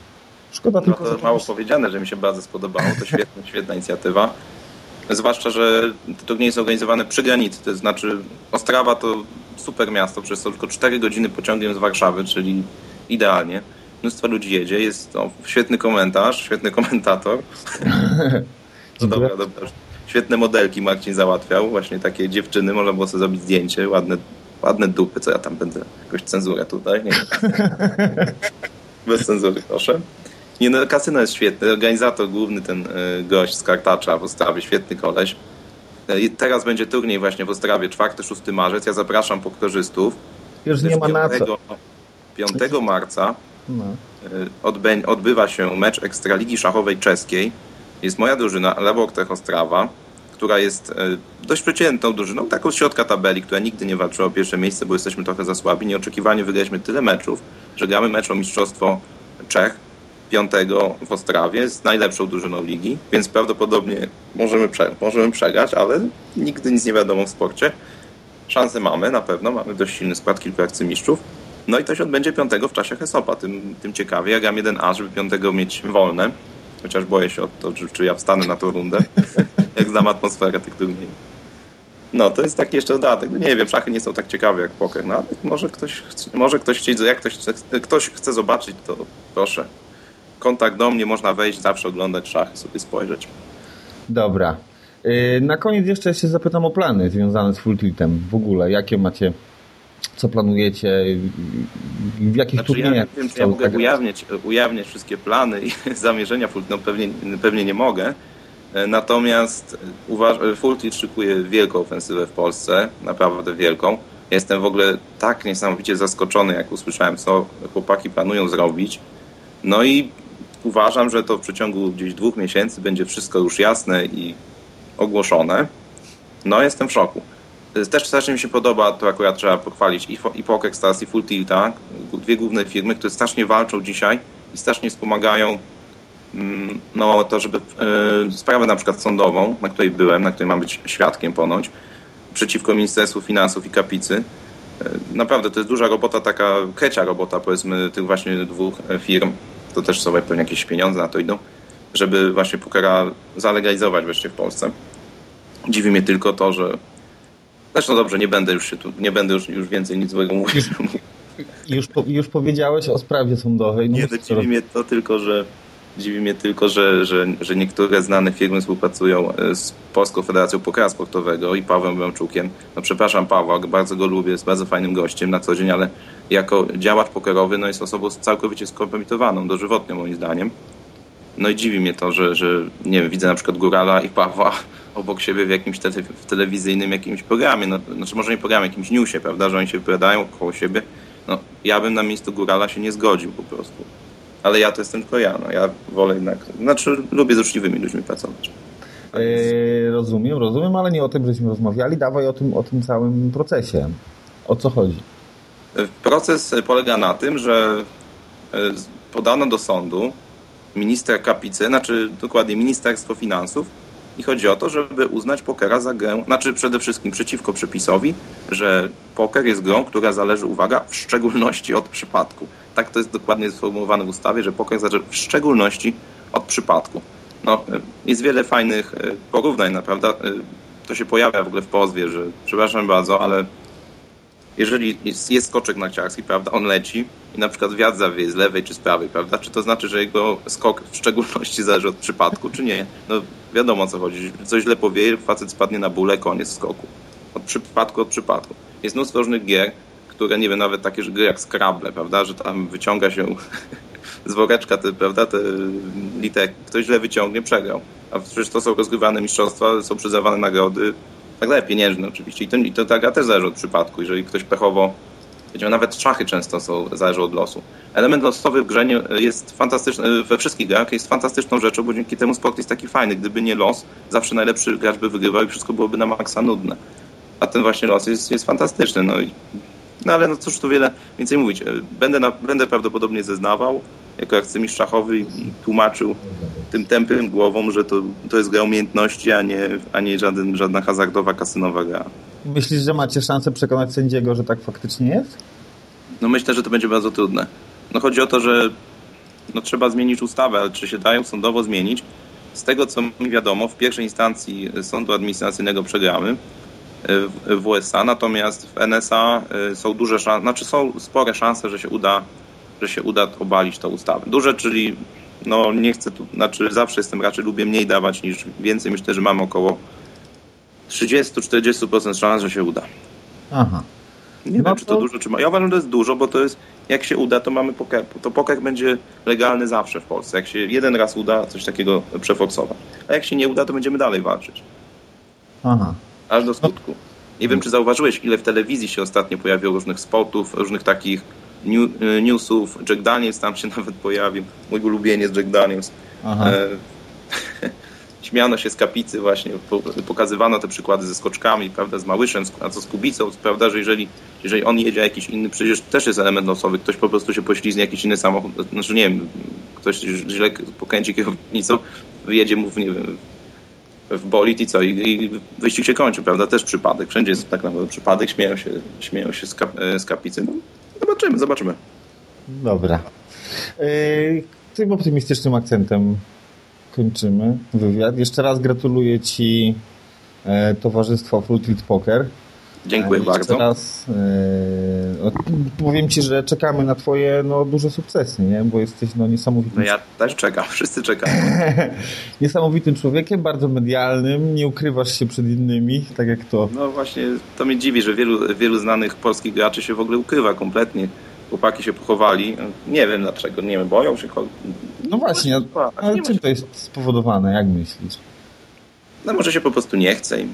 [0.51, 2.89] Szkoda No tylko, to że mało powiedziane, że mi się bardzo spodobało.
[2.99, 4.33] To świetna, świetna inicjatywa.
[5.09, 7.63] Zwłaszcza, że te turnieje są organizowane przy granicy.
[7.63, 8.17] To znaczy
[8.51, 9.15] Ostrawa to
[9.57, 12.63] super miasto, przez to tylko 4 godziny pociągiem z Warszawy, czyli
[13.09, 13.61] idealnie.
[14.01, 17.39] Mnóstwo ludzi jedzie, jest o, świetny komentarz, świetny komentator.
[19.01, 19.67] No dobra, dobra.
[20.11, 24.17] Świetne modelki Marcin załatwiał, właśnie takie dziewczyny, można było sobie zrobić zdjęcie, ładne,
[24.61, 27.11] ładne dupy, co ja tam będę, jakąś cenzurę tutaj, nie
[29.07, 29.99] Bez cenzury, proszę.
[30.61, 31.71] Nie, no, kasyno jest świetne.
[31.71, 32.85] Organizator główny, ten
[33.19, 35.35] y, gość z Kartacza w Ostrawie, świetny koleś.
[36.09, 38.85] Y, teraz będzie turniej właśnie w Ostrawie, 4-6 marzec.
[38.85, 40.13] Ja zapraszam pokrorzystów.
[40.65, 41.57] już nie ma na co.
[42.35, 42.51] 5
[42.81, 43.35] marca
[43.69, 43.83] No.
[44.63, 47.51] odbę- odbywa się mecz Ekstraligi Szachowej Czeskiej.
[48.01, 49.89] Jest moja drużyna, Lewoktech Ostrawa,
[50.41, 50.93] która jest y,
[51.47, 55.23] dość przeciętną drużyną, taką środka tabeli, która nigdy nie walczyła o pierwsze miejsce, bo jesteśmy
[55.23, 55.85] trochę za słabi.
[55.85, 57.41] Nieoczekiwanie wygraliśmy tyle meczów,
[57.75, 58.99] że gramy mecz o Mistrzostwo
[59.47, 59.75] Czech,
[60.29, 65.99] piątego w Ostrawie, z najlepszą drużyną ligi, więc prawdopodobnie możemy, prze- możemy przegrać, ale
[66.37, 67.71] nigdy nic nie wiadomo w sporcie.
[68.47, 71.19] Szanse mamy, na pewno, mamy dość silny skład, kilku arcymistrzów.
[71.67, 74.31] No i to się odbędzie piątego w czasie Hesopa, tym, tym ciekawie.
[74.31, 76.31] Ja gram 1A, żeby piątego mieć wolne,
[76.81, 78.97] chociaż boję się o to, czy, czy ja wstanę na tą rundę,
[79.75, 81.31] jak znam atmosferę tych turniejów.
[82.13, 83.29] No, to jest taki jeszcze dodatek.
[83.31, 86.37] No nie wiem, szachy nie są tak ciekawe jak poker, no ale może ktoś, chce-
[86.37, 88.97] może ktoś chcieć, jak ktoś chce, ktoś chce zobaczyć, to
[89.35, 89.65] proszę.
[90.39, 93.27] Kontakt do mnie, można wejść, zawsze oglądać szachy, sobie spojrzeć.
[94.09, 94.55] Dobra.
[95.03, 98.23] Yy, Na koniec jeszcze się zapytam o plany związane z Full Tiltem.
[98.31, 99.33] W ogóle, jakie macie,
[100.15, 101.05] co planujecie,
[102.19, 105.71] w jakich Znaczy, ja nie turniejach wiem, czy ja mogę ujawniać, ujawniać wszystkie plany i
[105.95, 107.09] zamierzenia, no pewnie,
[107.41, 108.13] pewnie nie mogę,
[108.87, 109.77] Natomiast
[110.09, 113.97] uważ- Full Tilt szykuje wielką ofensywę w Polsce, naprawdę wielką.
[114.31, 118.99] Jestem w ogóle tak niesamowicie zaskoczony, jak usłyszałem, co chłopaki planują zrobić.
[119.63, 120.09] No i
[120.63, 124.35] uważam, że to w przeciągu gdzieś dwóch miesięcy będzie wszystko już jasne i
[124.97, 125.67] ogłoszone.
[126.45, 127.21] No, jestem w szoku.
[127.75, 131.05] E, Też strasznie mi się podoba, to akurat trzeba pochwalić i, i Poker Stars i
[131.05, 131.73] Full Tilta,
[132.13, 134.19] dwie główne firmy, które strasznie walczą dzisiaj
[134.55, 135.57] i strasznie wspomagają
[136.95, 140.79] no, to, żeby e, sprawę na przykład sądową, na której byłem, na której mam być
[140.85, 141.69] świadkiem ponoć,
[142.33, 144.23] przeciwko Ministerstwu Finansów i Kapicy.
[144.81, 149.31] E, Naprawdę to jest duża robota, taka krecia robota powiedzmy tych właśnie dwóch e, firm.
[149.75, 151.37] To też sobie pewnie jakieś pieniądze na to idą,
[151.93, 154.71] żeby właśnie pokera zalegalizować wreszcie w Polsce.
[155.69, 156.77] Dziwi mnie tylko to, że
[157.73, 160.61] Zresztą dobrze, nie będę już się tu, nie będę już, już więcej nic złego mówił.
[161.69, 163.89] Już, po, już powiedziałeś o sprawie sądowej.
[163.89, 165.45] No Nie, dziwi mnie to tylko, że
[166.01, 170.89] dziwi mnie tylko, że, że, że niektóre znane firmy współpracują e, z Polską Federacją Pokera
[170.89, 172.49] Sportowego i Pawłem Bramczukiem.
[172.75, 175.89] No przepraszam Pawła, bardzo go lubię, jest bardzo fajnym gościem na co dzień, ale
[176.29, 180.49] jako działacz pokerowy no jest osobą całkowicie skompromitowaną dożywotnie moim zdaniem.
[181.37, 182.47] No i dziwi mnie to, że, że
[182.85, 184.51] nie wiem, widzę na przykład Górala i Pawła
[184.95, 188.91] obok siebie w jakimś tele, w telewizyjnym jakimś programie, no, znaczy może nie programie, jakimś
[188.91, 190.81] newsie, prawda, że oni się wypowiadają koło siebie.
[191.27, 193.83] No, ja bym na miejscu Górala się nie zgodził po prostu.
[194.43, 198.03] Ale ja to jestem tylko ja, no, ja wolę jednak, znaczy lubię z uczciwymi ludźmi
[198.03, 198.51] pracować.
[199.13, 201.97] Yy, rozumiem, rozumiem, ale nie o tym, żeśmy rozmawiali.
[201.97, 203.89] Dawaj o tym, o tym całym procesie.
[204.47, 204.97] O co chodzi?
[206.03, 207.83] Proces polega na tym, że
[208.53, 208.57] e,
[209.13, 210.11] podano do sądu
[210.75, 213.67] minister Kapicy, znaczy dokładnie Ministerstwo Finansów
[214.17, 218.13] i chodzi o to, żeby uznać pokera za grę, znaczy przede wszystkim przeciwko przepisowi,
[218.51, 222.47] że poker jest grą, która zależy, uwaga, w szczególności od przypadku.
[222.75, 225.93] Tak to jest dokładnie sformułowane w ustawie, że poker zależy w szczególności
[226.33, 227.01] od przypadku.
[227.43, 230.07] No, e, jest wiele fajnych e, porównań, naprawdę.
[230.09, 230.13] E,
[230.87, 233.45] To się pojawia w ogóle w pozwie, że przepraszam bardzo, ale
[234.57, 238.63] jeżeli jest, jest skoczek narciarski, prawda, on leci i na przykład wiatr zawieje z lewej
[238.63, 242.49] czy z prawej, prawda, czy to znaczy, że jego skok w szczególności zależy od przypadku,
[242.49, 242.85] czy nie?
[243.09, 243.21] No
[243.53, 244.31] wiadomo o co chodzi.
[244.45, 246.87] Coś źle powieje, facet spadnie na bóle, koniec skoku.
[247.33, 248.55] Od przypadku, od przypadku.
[248.83, 249.71] Jest mnóstwo różnych gier,
[250.07, 253.35] które, nie wiem, nawet takie że gry jak Scrabble, prawda, że tam wyciąga się
[254.25, 255.37] z woreczka, te, prawda, te
[256.21, 256.55] literki.
[256.67, 257.81] Ktoś źle wyciągnie, przegrał.
[258.11, 260.93] A przecież to są rozgrywane mistrzostwa, są przyznawane nagrody,
[261.41, 262.45] tak dalej, pieniężne oczywiście.
[262.45, 264.01] I to, i to ta gra też zależy od przypadku.
[264.01, 264.93] Jeżeli ktoś pechowo,
[265.53, 267.61] wiecie, nawet szachy często są, zależą od losu.
[267.93, 268.85] Element losowy w grze
[269.19, 273.15] jest fantastyczny, we wszystkich grach jest fantastyczną rzeczą, bo dzięki temu sport jest taki fajny.
[273.15, 276.75] Gdyby nie los, zawsze najlepszy gracz by wygrywał i wszystko byłoby na maksa nudne.
[277.39, 279.03] A ten właśnie los jest, jest fantastyczny.
[279.03, 279.31] No, i,
[280.05, 281.63] no ale no cóż tu wiele więcej mówić.
[281.99, 283.81] Będę, na, będę prawdopodobnie zeznawał
[284.17, 285.25] jako arcymistrz szachowy i
[285.63, 286.15] tłumaczył
[286.71, 290.81] tym tępym głową, że to, to jest gra umiejętności, a nie, a nie żaden, żadna
[290.81, 292.05] hazardowa, kasynowa gra.
[292.45, 295.37] Myślisz, że macie szansę przekonać sędziego, że tak faktycznie jest?
[296.21, 297.45] No myślę, że to będzie bardzo trudne.
[297.93, 298.69] No chodzi o to, że
[299.53, 302.03] no trzeba zmienić ustawę, ale czy się dają sądowo zmienić?
[302.53, 306.31] Z tego, co mi wiadomo, w pierwszej instancji sądu administracyjnego przegramy
[307.49, 309.41] y, w USA, natomiast w NSA
[309.71, 312.23] y, są duże szanse, znaczy są spore szanse, że się uda,
[312.81, 314.21] że się uda obalić tę ustawę.
[314.27, 314.95] Duże, czyli
[315.45, 318.91] no nie chcę tu, znaczy zawsze jestem raczej lubię mniej dawać niż więcej.
[318.91, 319.77] Myślę, że mam około
[320.89, 322.81] 30-40% szans, że się uda.
[323.51, 323.83] Aha.
[324.45, 325.41] Nie No wiem, czy to to- dużo, czy mało.
[325.41, 326.57] Ja uważam, że to jest dużo, bo to jest,
[326.89, 328.05] jak się uda, to mamy poker.
[328.21, 330.37] To poker będzie legalny zawsze w Polsce.
[330.37, 332.77] Jak się jeden raz uda coś takiego przeforsować.
[333.07, 334.63] A jak się nie uda, to będziemy dalej walczyć.
[335.63, 335.93] Aha.
[336.29, 336.95] Aż do skutku.
[337.39, 341.21] Nie wiem, czy zauważyłeś, ile w telewizji się ostatnio pojawiło różnych spotów, różnych takich
[342.21, 342.77] newsów.
[342.89, 344.43] Jack Daniels tam się nawet pojawił.
[344.71, 345.91] Mój ulubieniec Jack Daniels.
[346.25, 346.51] Aha.
[346.51, 346.67] E,
[348.21, 352.69] śmiano się z kapicy właśnie, po- pokazywano te przykłady ze skoczkami, prawda, z Małyszem, a
[352.69, 354.07] co z Kubicą, prawda, że jeżeli,
[354.43, 357.81] jeżeli on jedzie jakiś inny, przecież też jest element losowy, ktoś po prostu się poślizgnie
[357.83, 359.27] jakiś inny samochód, znaczy nie wiem,
[359.75, 360.49] ktoś źle
[360.79, 361.77] pokręci kierownicą,
[362.25, 363.17] wyjedzie mu w, nie wiem,
[364.09, 367.63] w bolid i co, i, i wyścig się kończy, prawda, też przypadek, wszędzie jest tak
[367.63, 370.51] naprawdę przypadek, śmieją się, śmieją się z, kap, e, z kapicy, no,
[371.01, 371.73] zobaczymy, zobaczymy.
[372.47, 372.99] Dobra.
[373.79, 374.43] Yy,
[374.75, 376.17] tym optymistycznym akcentem
[376.95, 378.17] kończymy wywiad.
[378.17, 379.75] Jeszcze raz gratuluję Ci
[380.45, 382.25] e, Towarzystwa Full Tilt Poker.
[382.85, 383.57] Dziękuję bardzo.
[383.57, 384.13] raz e,
[385.23, 385.31] no,
[385.77, 388.63] powiem Ci, że czekamy na Twoje no, duże sukcesy, nie?
[388.63, 391.43] bo jesteś no, niesamowitym, No ja też czekam, wszyscy czekają.
[392.41, 397.23] niesamowitym człowiekiem, bardzo medialnym, nie ukrywasz się przed innymi, tak jak to No właśnie,
[397.57, 401.07] to mnie dziwi, że wielu, wielu znanych polskich graczy się w ogóle ukrywa kompletnie.
[401.49, 402.57] Chłopaki się pochowali.
[402.87, 404.27] Nie wiem dlaczego, nie wiem, boją się.
[405.09, 405.61] No właśnie,
[405.95, 408.17] ale czym to jest spowodowane, jak myślisz?
[409.25, 410.53] No może się po prostu nie chce im.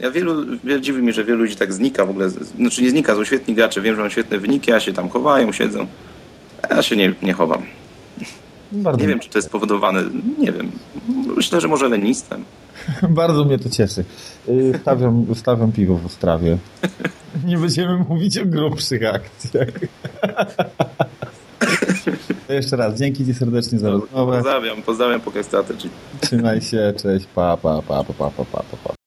[0.00, 3.24] Ja wielu, dziwi mi, że wielu ludzi tak znika w ogóle, znaczy nie znika, są
[3.24, 5.86] świetni gracze, wiem, że mają świetne wyniki, a się tam chowają, siedzą.
[6.70, 7.62] Ja się nie, nie chowam.
[8.72, 10.02] Bardzo nie wiem, czy to jest powodowane,
[10.38, 10.70] nie wiem.
[11.36, 12.44] Myślę, że może lenistwem.
[13.10, 14.04] Bardzo mnie to cieszy.
[14.48, 16.58] Y, stawiam, stawiam piwo w Ostrawie.
[17.46, 19.68] Nie będziemy mówić o grubszych akcjach.
[22.46, 24.36] To jeszcze raz dzięki Ci serdecznie za rozmowę.
[24.36, 25.74] Pozdrawiam, pozdrawiam Pokestaty.
[26.20, 28.62] Trzymaj się, cześć, pa, pa, pa, pa, pa, pa, pa.
[28.84, 28.97] pa.